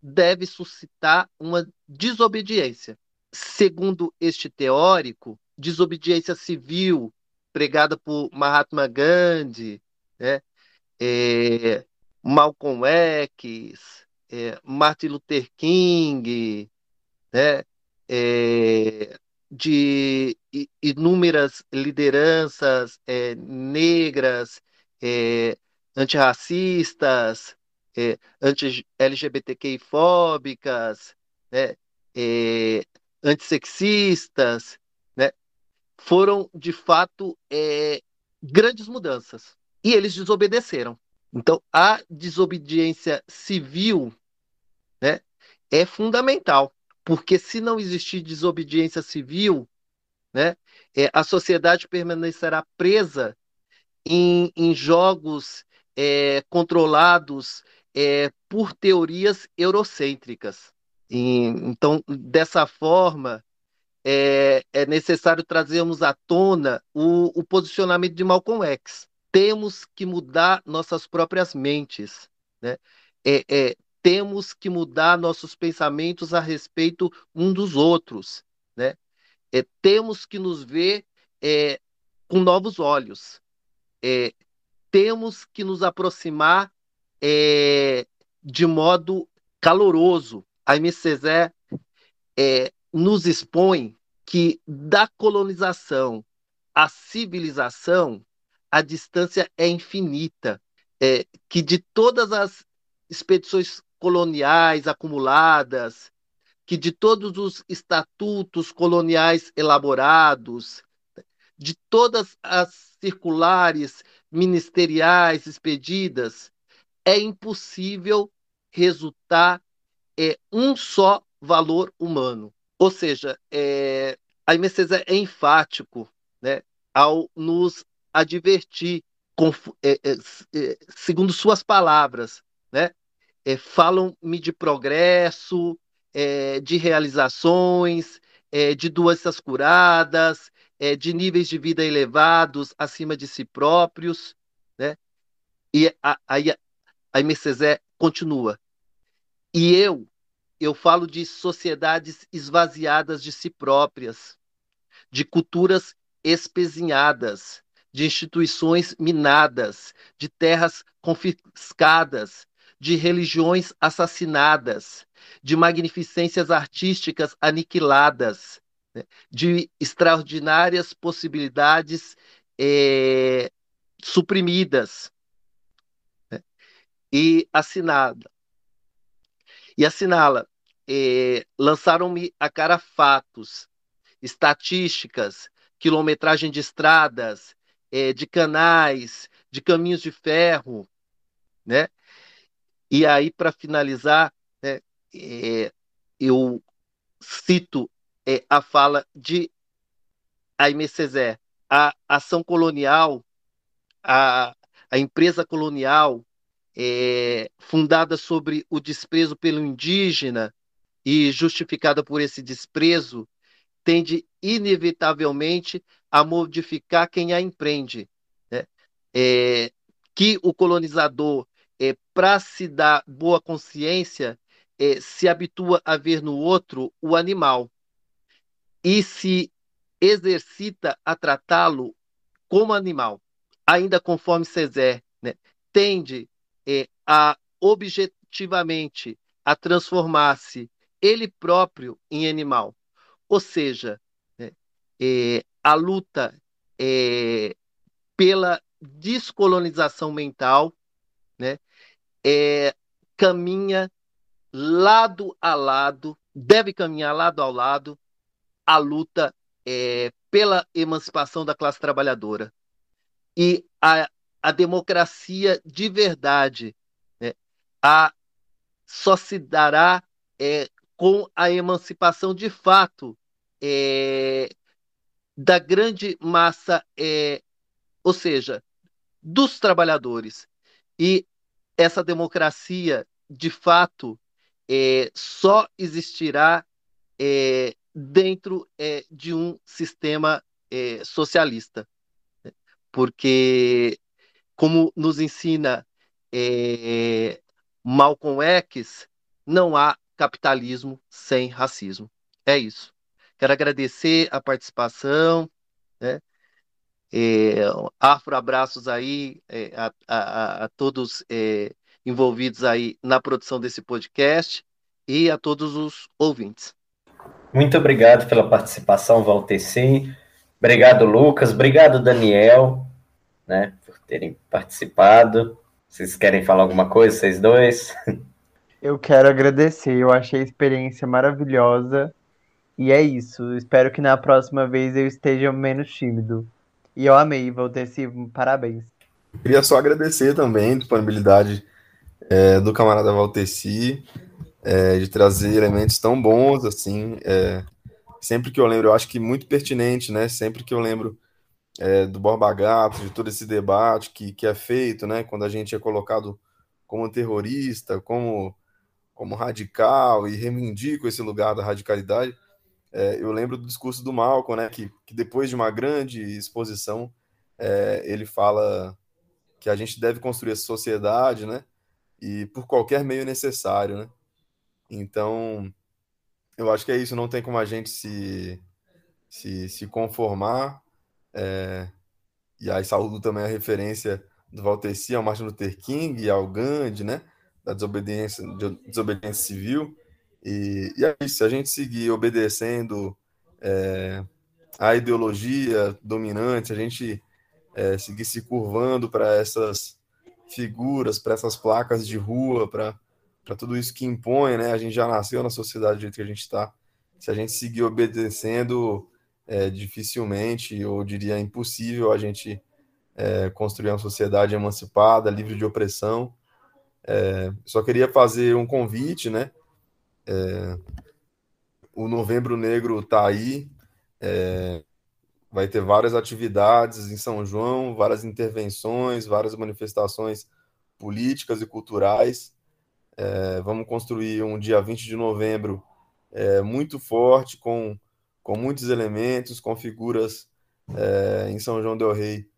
deve 0.00 0.46
suscitar 0.46 1.28
uma 1.38 1.68
desobediência. 1.86 2.98
Segundo 3.30 4.14
este 4.18 4.48
teórico, 4.48 5.38
desobediência 5.58 6.34
civil 6.34 7.12
pregada 7.54 7.96
por 7.96 8.28
Mahatma 8.32 8.88
Gandhi, 8.88 9.80
né? 10.18 10.42
é, 11.00 11.84
Malcolm 12.22 12.82
X, 13.38 14.06
é, 14.30 14.58
Martin 14.64 15.08
Luther 15.08 15.48
King, 15.56 16.70
né? 17.32 17.64
É, 18.08 19.16
de 19.50 20.36
inúmeras 20.82 21.62
lideranças 21.72 22.98
é, 23.06 23.34
negras, 23.36 24.60
é, 25.00 25.56
antirracistas, 25.96 27.56
é, 27.96 28.18
anti-LGBTQI-fóbicas, 28.42 31.14
né, 31.52 31.76
é, 32.16 32.84
antissexistas, 33.22 34.76
foram, 35.96 36.48
de 36.54 36.72
fato, 36.72 37.36
é, 37.50 38.00
grandes 38.42 38.88
mudanças. 38.88 39.56
E 39.82 39.92
eles 39.92 40.14
desobedeceram. 40.14 40.98
Então, 41.32 41.62
a 41.72 42.00
desobediência 42.08 43.22
civil 43.26 44.14
né, 45.00 45.20
é 45.70 45.84
fundamental, 45.84 46.72
porque 47.04 47.38
se 47.38 47.60
não 47.60 47.78
existir 47.78 48.22
desobediência 48.22 49.02
civil, 49.02 49.68
né, 50.32 50.56
é, 50.96 51.10
a 51.12 51.24
sociedade 51.24 51.88
permanecerá 51.88 52.64
presa 52.76 53.36
em, 54.06 54.52
em 54.56 54.74
jogos 54.74 55.64
é, 55.96 56.42
controlados 56.48 57.62
é, 57.94 58.30
por 58.48 58.72
teorias 58.72 59.48
eurocêntricas. 59.56 60.72
E, 61.10 61.46
então, 61.46 62.02
dessa 62.08 62.66
forma, 62.66 63.43
é, 64.04 64.64
é, 64.72 64.84
necessário 64.86 65.42
trazermos 65.42 66.02
à 66.02 66.12
tona 66.26 66.82
o, 66.92 67.38
o 67.38 67.42
posicionamento 67.42 68.14
de 68.14 68.22
Malcolm 68.22 68.62
X. 68.64 69.08
Temos 69.32 69.86
que 69.96 70.04
mudar 70.04 70.62
nossas 70.66 71.06
próprias 71.06 71.54
mentes. 71.54 72.28
Né? 72.60 72.76
É, 73.24 73.44
é, 73.48 73.76
temos 74.02 74.52
que 74.52 74.68
mudar 74.68 75.16
nossos 75.16 75.54
pensamentos 75.54 76.34
a 76.34 76.40
respeito 76.40 77.10
um 77.34 77.52
dos 77.52 77.74
outros. 77.74 78.44
Né? 78.76 78.94
É, 79.50 79.64
temos 79.80 80.26
que 80.26 80.38
nos 80.38 80.62
ver 80.62 81.06
é, 81.40 81.80
com 82.28 82.40
novos 82.40 82.78
olhos. 82.78 83.40
É, 84.02 84.34
temos 84.90 85.46
que 85.46 85.64
nos 85.64 85.82
aproximar 85.82 86.70
é, 87.20 88.06
de 88.42 88.66
modo 88.66 89.26
caloroso. 89.60 90.44
A 90.66 90.76
MCZé 90.76 91.52
é, 92.36 92.72
nos 92.94 93.26
expõe 93.26 93.96
que 94.24 94.60
da 94.64 95.08
colonização 95.16 96.24
à 96.72 96.88
civilização, 96.88 98.24
a 98.70 98.82
distância 98.82 99.50
é 99.58 99.66
infinita, 99.66 100.62
é, 101.02 101.26
que 101.48 101.60
de 101.60 101.78
todas 101.92 102.30
as 102.30 102.64
expedições 103.10 103.82
coloniais 103.98 104.86
acumuladas, 104.86 106.12
que 106.64 106.76
de 106.76 106.92
todos 106.92 107.36
os 107.36 107.64
estatutos 107.68 108.70
coloniais 108.70 109.52
elaborados, 109.56 110.84
de 111.58 111.74
todas 111.90 112.38
as 112.44 112.96
circulares 113.00 114.04
ministeriais 114.30 115.46
expedidas, 115.46 116.52
é 117.04 117.18
impossível 117.18 118.30
resultar 118.70 119.60
é, 120.16 120.38
um 120.52 120.76
só 120.76 121.20
valor 121.40 121.92
humano. 121.98 122.54
Ou 122.84 122.90
seja, 122.90 123.38
é, 123.50 124.18
a 124.46 124.54
MCZ 124.54 125.04
é 125.06 125.14
enfático 125.14 126.06
né, 126.42 126.60
ao 126.92 127.30
nos 127.34 127.82
advertir, 128.12 129.02
com, 129.34 129.54
é, 129.82 129.98
é, 130.04 130.12
é, 130.54 130.78
segundo 130.94 131.32
suas 131.32 131.62
palavras, 131.62 132.42
né, 132.70 132.90
é, 133.42 133.56
falam-me 133.56 134.38
de 134.38 134.52
progresso, 134.52 135.78
de 136.62 136.76
realizações, 136.76 138.20
de 138.76 138.88
doenças 138.88 139.40
curadas, 139.40 140.52
é, 140.78 140.94
de 140.94 141.12
níveis 141.12 141.48
de 141.48 141.58
vida 141.58 141.84
elevados 141.84 142.72
acima 142.78 143.16
de 143.16 143.26
si 143.26 143.44
próprios, 143.44 144.36
né? 144.78 144.96
E 145.72 145.88
aí 145.88 145.94
a, 146.00 146.18
a, 146.28 146.36
a 147.14 147.20
continua. 147.98 148.60
E 149.52 149.74
eu, 149.74 150.06
eu 150.64 150.74
falo 150.74 151.06
de 151.06 151.24
sociedades 151.26 152.26
esvaziadas 152.32 153.22
de 153.22 153.30
si 153.30 153.50
próprias, 153.50 154.38
de 155.10 155.24
culturas 155.24 155.94
espezinhadas, 156.22 157.62
de 157.92 158.04
instituições 158.06 158.96
minadas, 158.98 159.94
de 160.18 160.28
terras 160.28 160.84
confiscadas, 161.00 162.46
de 162.80 162.96
religiões 162.96 163.72
assassinadas, 163.80 165.06
de 165.42 165.56
magnificências 165.56 166.50
artísticas 166.50 167.36
aniquiladas, 167.40 168.60
né, 168.94 169.04
de 169.30 169.70
extraordinárias 169.78 170.92
possibilidades 170.92 172.16
é, 172.58 173.50
suprimidas 174.02 175.12
né, 176.30 176.42
e 177.12 177.48
assinada. 177.52 178.30
E 179.76 179.84
assinala, 179.84 180.48
é, 180.88 181.46
lançaram-me 181.58 182.34
a 182.38 182.50
cara 182.50 182.78
fatos, 182.78 183.68
estatísticas, 184.20 185.48
quilometragem 185.78 186.50
de 186.50 186.60
estradas, 186.60 187.54
é, 187.90 188.12
de 188.12 188.26
canais, 188.26 189.28
de 189.50 189.60
caminhos 189.60 190.02
de 190.02 190.10
ferro, 190.10 190.88
né? 191.64 191.88
E 192.90 193.06
aí, 193.06 193.30
para 193.30 193.50
finalizar, 193.50 194.32
né, 194.62 194.80
é, 195.14 195.72
eu 196.20 196.62
cito 197.20 197.90
a 198.48 198.62
fala 198.62 199.06
de 199.14 199.50
Aimé 200.56 200.86
Césaire. 200.86 201.38
A 201.68 201.94
ação 202.08 202.42
colonial, 202.42 203.24
a, 204.02 204.54
a 204.90 204.98
empresa 204.98 205.44
colonial, 205.44 206.24
fundada 207.58 208.16
sobre 208.16 208.66
o 208.68 208.80
desprezo 208.80 209.36
pelo 209.36 209.64
indígena 209.64 210.54
e 211.04 211.30
justificada 211.30 212.02
por 212.02 212.20
esse 212.20 212.42
desprezo, 212.42 213.28
tende 213.82 214.26
inevitavelmente 214.42 215.84
a 216.10 216.24
modificar 216.24 217.08
quem 217.08 217.32
a 217.32 217.40
empreende. 217.40 218.08
Né? 218.50 218.66
É, 219.14 219.72
que 220.14 220.38
o 220.42 220.54
colonizador, 220.54 221.46
é, 221.78 221.96
para 222.14 222.38
se 222.40 222.66
dar 222.68 223.02
boa 223.06 223.40
consciência, 223.40 224.38
é, 224.78 225.00
se 225.00 225.28
habitua 225.28 225.82
a 225.84 225.96
ver 225.96 226.22
no 226.22 226.36
outro 226.36 226.92
o 227.00 227.14
animal 227.14 227.70
e 228.82 229.02
se 229.02 229.52
exercita 230.00 230.98
a 231.04 231.16
tratá-lo 231.16 231.94
como 232.48 232.72
animal, 232.72 233.20
ainda 233.66 233.98
conforme 233.98 234.44
César, 234.44 235.02
né, 235.22 235.34
tende 235.72 236.28
é, 236.66 236.88
a 237.06 237.36
objetivamente 237.60 239.18
a 239.44 239.56
transformar-se 239.56 240.70
ele 241.04 241.28
próprio 241.28 242.00
em 242.10 242.26
animal. 242.26 242.74
Ou 243.28 243.38
seja, 243.38 244.00
né, 244.38 244.52
é, 244.98 245.44
a 245.62 245.74
luta 245.74 246.34
é, 246.78 247.54
pela 248.16 248.58
descolonização 248.80 250.10
mental 250.10 250.72
né, 251.38 251.58
é, 252.24 252.74
caminha 253.18 253.92
lado 254.50 255.36
a 255.42 255.54
lado, 255.54 256.16
deve 256.34 256.72
caminhar 256.72 257.14
lado 257.14 257.42
a 257.42 257.50
lado 257.50 257.98
a 258.64 258.78
luta 258.78 259.34
é, 259.66 260.10
pela 260.30 260.66
emancipação 260.74 261.44
da 261.44 261.54
classe 261.54 261.78
trabalhadora. 261.78 262.50
E 263.36 263.62
a, 263.78 264.08
a 264.40 264.52
democracia 264.52 265.60
de 265.66 265.90
verdade 265.90 266.74
né, 267.20 267.34
a, 267.82 268.10
só 268.86 269.16
se 269.16 269.38
dará 269.38 270.02
é, 270.38 270.68
com 270.96 271.28
a 271.34 271.50
emancipação 271.50 272.34
de 272.34 272.48
fato 272.48 273.16
é, 273.60 274.48
da 275.36 275.58
grande 275.58 276.16
massa, 276.20 276.84
é, 276.96 277.42
ou 278.02 278.12
seja, 278.12 278.62
dos 279.22 279.58
trabalhadores. 279.58 280.46
E 280.98 281.26
essa 281.76 282.04
democracia, 282.04 283.06
de 283.28 283.50
fato, 283.50 284.18
é, 284.68 285.10
só 285.14 285.66
existirá 285.76 286.64
é, 287.18 287.74
dentro 287.94 288.68
é, 288.78 289.04
de 289.10 289.34
um 289.34 289.58
sistema 289.64 290.42
é, 290.70 291.02
socialista. 291.04 291.88
porque, 292.92 293.98
como 294.54 294.92
nos 294.96 295.18
ensina 295.18 295.84
é, 296.32 297.40
Malcolm 297.82 298.40
X, 298.42 299.08
não 299.44 299.76
há 299.76 299.98
capitalismo 300.16 301.00
sem 301.08 301.48
racismo. 301.48 302.10
É 302.46 302.56
isso. 302.58 302.92
Quero 303.38 303.52
agradecer 303.52 304.28
a 304.30 304.40
participação, 304.40 305.48
né? 306.00 306.20
É, 307.12 307.60
afro 308.00 308.34
abraços 308.34 308.88
aí 308.88 309.40
é, 309.48 309.70
a, 309.76 309.92
a, 310.08 310.64
a, 310.64 310.68
todos 310.76 311.24
é, 311.30 311.70
envolvidos 312.04 312.64
aí 312.64 312.98
na 313.00 313.20
produção 313.20 313.60
desse 313.60 313.80
podcast 313.80 314.64
e 315.06 315.30
a 315.30 315.38
todos 315.38 315.76
os 315.76 316.08
ouvintes. 316.18 316.74
Muito 317.52 317.78
obrigado 317.78 318.28
pela 318.28 318.48
participação, 318.48 319.22
Valteci. 319.22 320.12
Obrigado, 320.58 321.04
Lucas. 321.04 321.52
Obrigado, 321.52 322.02
Daniel, 322.02 322.84
né, 323.46 323.74
por 323.86 323.96
terem 324.00 324.36
participado. 324.50 325.56
Vocês 325.88 326.16
querem 326.16 326.44
falar 326.44 326.64
alguma 326.64 326.88
coisa, 326.88 327.16
vocês 327.16 327.38
dois? 327.38 327.94
Eu 328.84 328.98
quero 328.98 329.26
agradecer. 329.26 329.96
Eu 329.96 330.12
achei 330.12 330.40
a 330.40 330.44
experiência 330.44 331.08
maravilhosa. 331.08 332.14
E 332.76 332.92
é 332.92 333.00
isso. 333.00 333.56
Espero 333.56 333.90
que 333.90 334.02
na 334.02 334.14
próxima 334.14 334.68
vez 334.68 334.94
eu 334.94 335.06
esteja 335.06 335.50
menos 335.50 335.90
tímido. 335.90 336.46
E 336.94 337.06
eu 337.06 337.14
amei, 337.14 337.50
Valteci. 337.50 338.06
Parabéns. 338.34 338.84
Queria 339.40 339.62
só 339.62 339.78
agradecer 339.78 340.34
também 340.34 340.74
a 340.74 340.78
disponibilidade 340.78 341.64
é, 342.28 342.60
do 342.60 342.74
camarada 342.74 343.10
Valteci 343.10 344.04
é, 344.62 344.98
de 344.98 345.08
trazer 345.08 345.54
elementos 345.54 345.98
tão 345.98 346.20
bons 346.20 346.66
assim. 346.66 347.16
É, 347.24 347.64
sempre 348.20 348.50
que 348.50 348.60
eu 348.60 348.66
lembro, 348.66 348.88
eu 348.88 348.92
acho 348.92 349.08
que 349.08 349.18
muito 349.18 349.46
pertinente, 349.46 350.12
né? 350.12 350.28
Sempre 350.28 350.62
que 350.62 350.74
eu 350.74 350.78
lembro 350.78 351.18
é, 351.80 352.04
do 352.04 352.20
Borba 352.20 352.52
Gato, 352.52 353.00
de 353.00 353.08
todo 353.08 353.30
esse 353.30 353.46
debate 353.46 354.10
que, 354.10 354.30
que 354.30 354.46
é 354.46 354.54
feito, 354.54 355.06
né? 355.06 355.24
Quando 355.24 355.46
a 355.46 355.48
gente 355.48 355.74
é 355.74 355.78
colocado 355.78 356.38
como 356.86 357.10
terrorista, 357.10 357.98
como, 357.98 358.54
como 359.14 359.34
radical 359.34 360.26
e 360.26 360.34
reivindico 360.34 361.06
esse 361.06 361.22
lugar 361.22 361.54
da 361.54 361.64
radicalidade. 361.64 362.36
É, 362.92 363.20
eu 363.20 363.32
lembro 363.32 363.56
do 363.56 363.66
discurso 363.66 364.02
do 364.04 364.12
Malcolm, 364.12 364.62
né? 364.62 364.68
Que, 364.68 364.90
que 365.06 365.14
depois 365.14 365.48
de 365.48 365.54
uma 365.54 365.70
grande 365.70 366.22
exposição, 366.22 367.12
é, 367.58 368.02
ele 368.04 368.26
fala 368.26 368.96
que 369.60 369.70
a 369.70 369.76
gente 369.76 370.00
deve 370.00 370.20
construir 370.20 370.52
essa 370.52 370.62
sociedade, 370.62 371.46
né? 371.46 371.64
E 372.20 372.46
por 372.46 372.66
qualquer 372.66 373.04
meio 373.04 373.24
necessário, 373.24 373.96
né? 373.98 374.10
Então, 374.90 375.72
eu 376.56 376.70
acho 376.70 376.84
que 376.84 376.92
é 376.92 376.96
isso, 376.96 377.16
não 377.16 377.28
tem 377.28 377.42
como 377.42 377.58
a 377.58 377.64
gente 377.64 377.90
se, 377.90 378.62
se, 379.28 379.68
se 379.68 379.86
conformar. 379.86 380.82
É, 381.32 381.88
e 382.60 382.70
aí 382.70 382.84
saúdo 382.84 383.20
também 383.20 383.44
a 383.44 383.48
referência 383.48 384.24
do 384.52 384.62
Valteci 384.62 385.14
ao 385.14 385.22
Martin 385.22 385.44
Luther 385.44 385.76
King 385.76 386.22
e 386.22 386.30
ao 386.30 386.46
Gandhi, 386.46 387.02
né? 387.02 387.22
Da 387.64 387.72
desobediência, 387.72 388.46
de, 388.56 388.70
desobediência 388.86 389.42
civil. 389.42 389.96
E, 390.44 390.92
e 390.96 391.04
é 391.04 391.16
isso, 391.22 391.36
se 391.36 391.44
a 391.44 391.48
gente 391.48 391.68
seguir 391.68 392.10
obedecendo 392.10 393.16
é, 393.60 394.22
a 394.78 394.94
ideologia 394.94 395.98
dominante, 396.02 396.72
a 396.72 396.76
gente 396.76 397.22
é, 397.74 397.96
seguir 397.96 398.24
se 398.24 398.42
curvando 398.42 399.10
para 399.10 399.34
essas 399.36 399.98
figuras, 400.48 401.18
para 401.18 401.34
essas 401.34 401.56
placas 401.56 402.06
de 402.06 402.16
rua, 402.16 402.68
para 402.70 402.94
tudo 403.56 403.76
isso 403.76 403.94
que 403.94 404.04
impõe, 404.04 404.56
né? 404.56 404.72
A 404.72 404.78
gente 404.78 404.94
já 404.94 405.08
nasceu 405.08 405.42
na 405.42 405.50
sociedade 405.50 405.96
do 405.96 406.02
jeito 406.02 406.14
que 406.14 406.22
a 406.22 406.26
gente 406.26 406.40
está. 406.40 406.72
Se 407.18 407.30
a 407.30 407.34
gente 407.34 407.52
seguir 407.52 407.82
obedecendo, 407.82 409.08
é, 409.46 409.70
dificilmente, 409.70 410.84
ou 410.84 411.04
diria 411.04 411.38
impossível, 411.38 412.12
a 412.12 412.18
gente 412.18 412.60
é, 413.14 413.50
construir 413.50 413.90
uma 413.90 413.98
sociedade 413.98 414.54
emancipada, 414.54 415.30
livre 415.30 415.56
de 415.56 415.64
opressão. 415.64 416.34
É, 417.06 417.52
só 417.64 417.82
queria 417.82 418.10
fazer 418.10 418.56
um 418.56 418.66
convite, 418.66 419.28
né? 419.28 419.50
É, 420.26 420.78
o 421.92 422.08
Novembro 422.08 422.56
Negro 422.56 422.98
está 422.98 423.26
aí, 423.26 423.68
é, 424.20 424.82
vai 425.52 425.68
ter 425.68 425.80
várias 425.80 426.14
atividades 426.14 427.10
em 427.10 427.16
São 427.16 427.44
João, 427.44 427.94
várias 427.94 428.24
intervenções, 428.24 429.26
várias 429.26 429.54
manifestações 429.54 430.48
políticas 430.98 431.60
e 431.60 431.66
culturais. 431.66 432.52
É, 433.16 433.60
vamos 433.62 433.86
construir 433.86 434.42
um 434.42 434.58
dia 434.58 434.80
20 434.80 435.04
de 435.04 435.14
novembro 435.14 435.82
é, 436.32 436.62
muito 436.62 436.98
forte, 436.98 437.56
com, 437.58 437.98
com 438.42 438.56
muitos 438.56 438.88
elementos, 438.88 439.60
com 439.60 439.76
figuras 439.76 440.48
é, 440.96 441.50
em 441.50 441.58
São 441.58 441.80
João 441.80 441.96
Del 441.96 442.12
Rei 442.12 442.48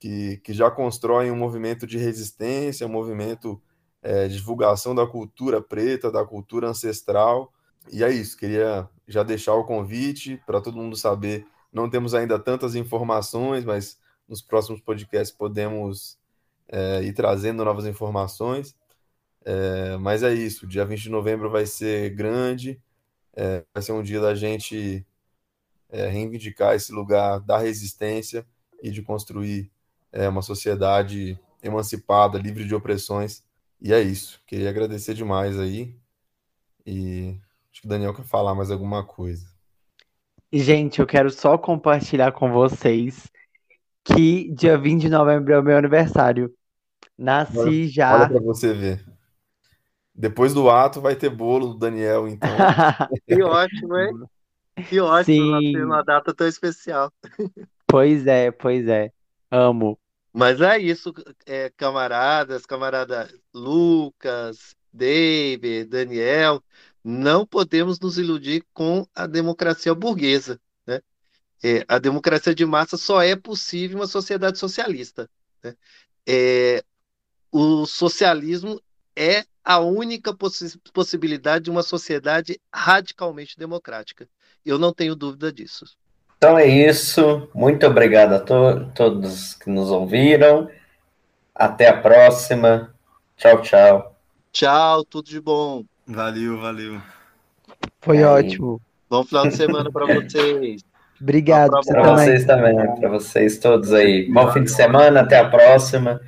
que, 0.00 0.38
que 0.38 0.54
já 0.54 0.70
constroem 0.70 1.30
um 1.30 1.36
movimento 1.36 1.86
de 1.86 1.98
resistência, 1.98 2.86
um 2.86 2.90
movimento 2.90 3.62
é, 4.02 4.28
divulgação 4.28 4.94
da 4.94 5.06
cultura 5.06 5.60
preta, 5.60 6.10
da 6.10 6.24
cultura 6.24 6.68
ancestral. 6.68 7.52
E 7.92 8.04
é 8.04 8.10
isso, 8.10 8.36
queria 8.36 8.88
já 9.06 9.22
deixar 9.22 9.54
o 9.54 9.64
convite 9.64 10.40
para 10.46 10.60
todo 10.60 10.76
mundo 10.76 10.96
saber. 10.96 11.46
Não 11.72 11.88
temos 11.88 12.14
ainda 12.14 12.38
tantas 12.38 12.74
informações, 12.74 13.64
mas 13.64 13.98
nos 14.28 14.42
próximos 14.42 14.80
podcasts 14.80 15.36
podemos 15.36 16.18
é, 16.68 17.02
ir 17.02 17.12
trazendo 17.12 17.64
novas 17.64 17.86
informações. 17.86 18.74
É, 19.44 19.96
mas 19.96 20.22
é 20.22 20.32
isso, 20.32 20.66
dia 20.66 20.84
20 20.84 21.02
de 21.02 21.10
novembro 21.10 21.50
vai 21.50 21.64
ser 21.66 22.10
grande, 22.10 22.80
é, 23.34 23.64
vai 23.72 23.82
ser 23.82 23.92
um 23.92 24.02
dia 24.02 24.20
da 24.20 24.34
gente 24.34 25.06
é, 25.88 26.08
reivindicar 26.08 26.74
esse 26.74 26.92
lugar 26.92 27.40
da 27.40 27.58
resistência 27.58 28.46
e 28.82 28.90
de 28.90 29.02
construir 29.02 29.70
é, 30.12 30.28
uma 30.28 30.42
sociedade 30.42 31.38
emancipada, 31.62 32.38
livre 32.38 32.64
de 32.64 32.74
opressões. 32.74 33.42
E 33.80 33.92
é 33.92 34.00
isso. 34.00 34.40
Queria 34.46 34.68
agradecer 34.68 35.14
demais 35.14 35.58
aí. 35.58 35.96
E 36.86 37.36
acho 37.72 37.82
que 37.82 37.86
o 37.86 37.88
Daniel 37.88 38.14
quer 38.14 38.24
falar 38.24 38.54
mais 38.54 38.70
alguma 38.70 39.04
coisa. 39.04 39.46
Gente, 40.52 41.00
eu 41.00 41.06
quero 41.06 41.30
só 41.30 41.56
compartilhar 41.56 42.32
com 42.32 42.52
vocês 42.52 43.30
que 44.04 44.52
dia 44.52 44.76
20 44.76 45.02
de 45.02 45.08
novembro 45.08 45.52
é 45.52 45.58
o 45.58 45.62
meu 45.62 45.76
aniversário. 45.76 46.52
Nasci 47.16 47.58
olha, 47.58 47.88
já. 47.88 48.14
Olha 48.14 48.28
pra 48.28 48.40
você 48.40 48.72
ver. 48.72 49.04
Depois 50.14 50.52
do 50.52 50.68
ato 50.68 51.00
vai 51.00 51.14
ter 51.14 51.30
bolo 51.30 51.68
do 51.68 51.78
Daniel, 51.78 52.26
então. 52.28 52.48
que 53.26 53.42
ótimo, 53.42 53.96
hein? 53.96 54.12
Que 54.88 55.00
ótimo 55.00 55.60
ter 55.60 55.84
uma 55.84 56.02
data 56.02 56.34
tão 56.34 56.46
especial. 56.46 57.12
Pois 57.86 58.26
é, 58.26 58.50
pois 58.50 58.86
é. 58.88 59.10
Amo. 59.50 59.98
Mas 60.32 60.60
é 60.60 60.78
isso, 60.78 61.12
é, 61.44 61.70
camaradas, 61.70 62.64
camarada 62.64 63.28
Lucas, 63.52 64.76
David, 64.92 65.86
Daniel, 65.88 66.62
não 67.02 67.46
podemos 67.46 67.98
nos 67.98 68.18
iludir 68.18 68.64
com 68.72 69.06
a 69.14 69.26
democracia 69.26 69.94
burguesa. 69.94 70.60
Né? 70.86 71.00
É, 71.62 71.84
a 71.88 71.98
democracia 71.98 72.54
de 72.54 72.64
massa 72.64 72.96
só 72.96 73.22
é 73.22 73.34
possível 73.34 73.98
em 73.98 74.00
uma 74.00 74.06
sociedade 74.06 74.58
socialista. 74.58 75.28
Né? 75.62 75.76
É, 76.28 76.84
o 77.50 77.86
socialismo 77.86 78.80
é 79.16 79.44
a 79.64 79.78
única 79.80 80.34
possi 80.34 80.78
possibilidade 80.92 81.64
de 81.64 81.70
uma 81.70 81.82
sociedade 81.82 82.60
radicalmente 82.72 83.58
democrática. 83.58 84.28
Eu 84.64 84.78
não 84.78 84.92
tenho 84.92 85.16
dúvida 85.16 85.52
disso. 85.52 85.84
Então 86.42 86.56
é 86.56 86.66
isso. 86.66 87.50
Muito 87.54 87.86
obrigado 87.86 88.32
a 88.32 88.40
to 88.40 88.86
todos 88.94 89.52
que 89.56 89.68
nos 89.68 89.90
ouviram. 89.90 90.70
Até 91.54 91.86
a 91.86 92.00
próxima. 92.00 92.94
Tchau, 93.36 93.60
tchau. 93.60 94.16
Tchau, 94.50 95.04
tudo 95.04 95.28
de 95.28 95.38
bom. 95.38 95.84
Valeu, 96.06 96.58
valeu. 96.58 96.98
Foi 98.00 98.16
é 98.20 98.26
ótimo. 98.26 98.80
Bom 99.10 99.22
final 99.22 99.48
de 99.48 99.54
semana 99.54 99.92
para 99.92 100.06
vocês. 100.06 100.82
Obrigado. 101.20 101.78
Para 101.86 102.14
vocês 102.14 102.46
também, 102.46 102.74
para 102.98 103.10
vocês 103.10 103.58
todos 103.58 103.92
aí. 103.92 104.32
Bom 104.32 104.50
fim 104.50 104.64
de 104.64 104.70
semana, 104.70 105.20
até 105.20 105.40
a 105.40 105.50
próxima. 105.50 106.22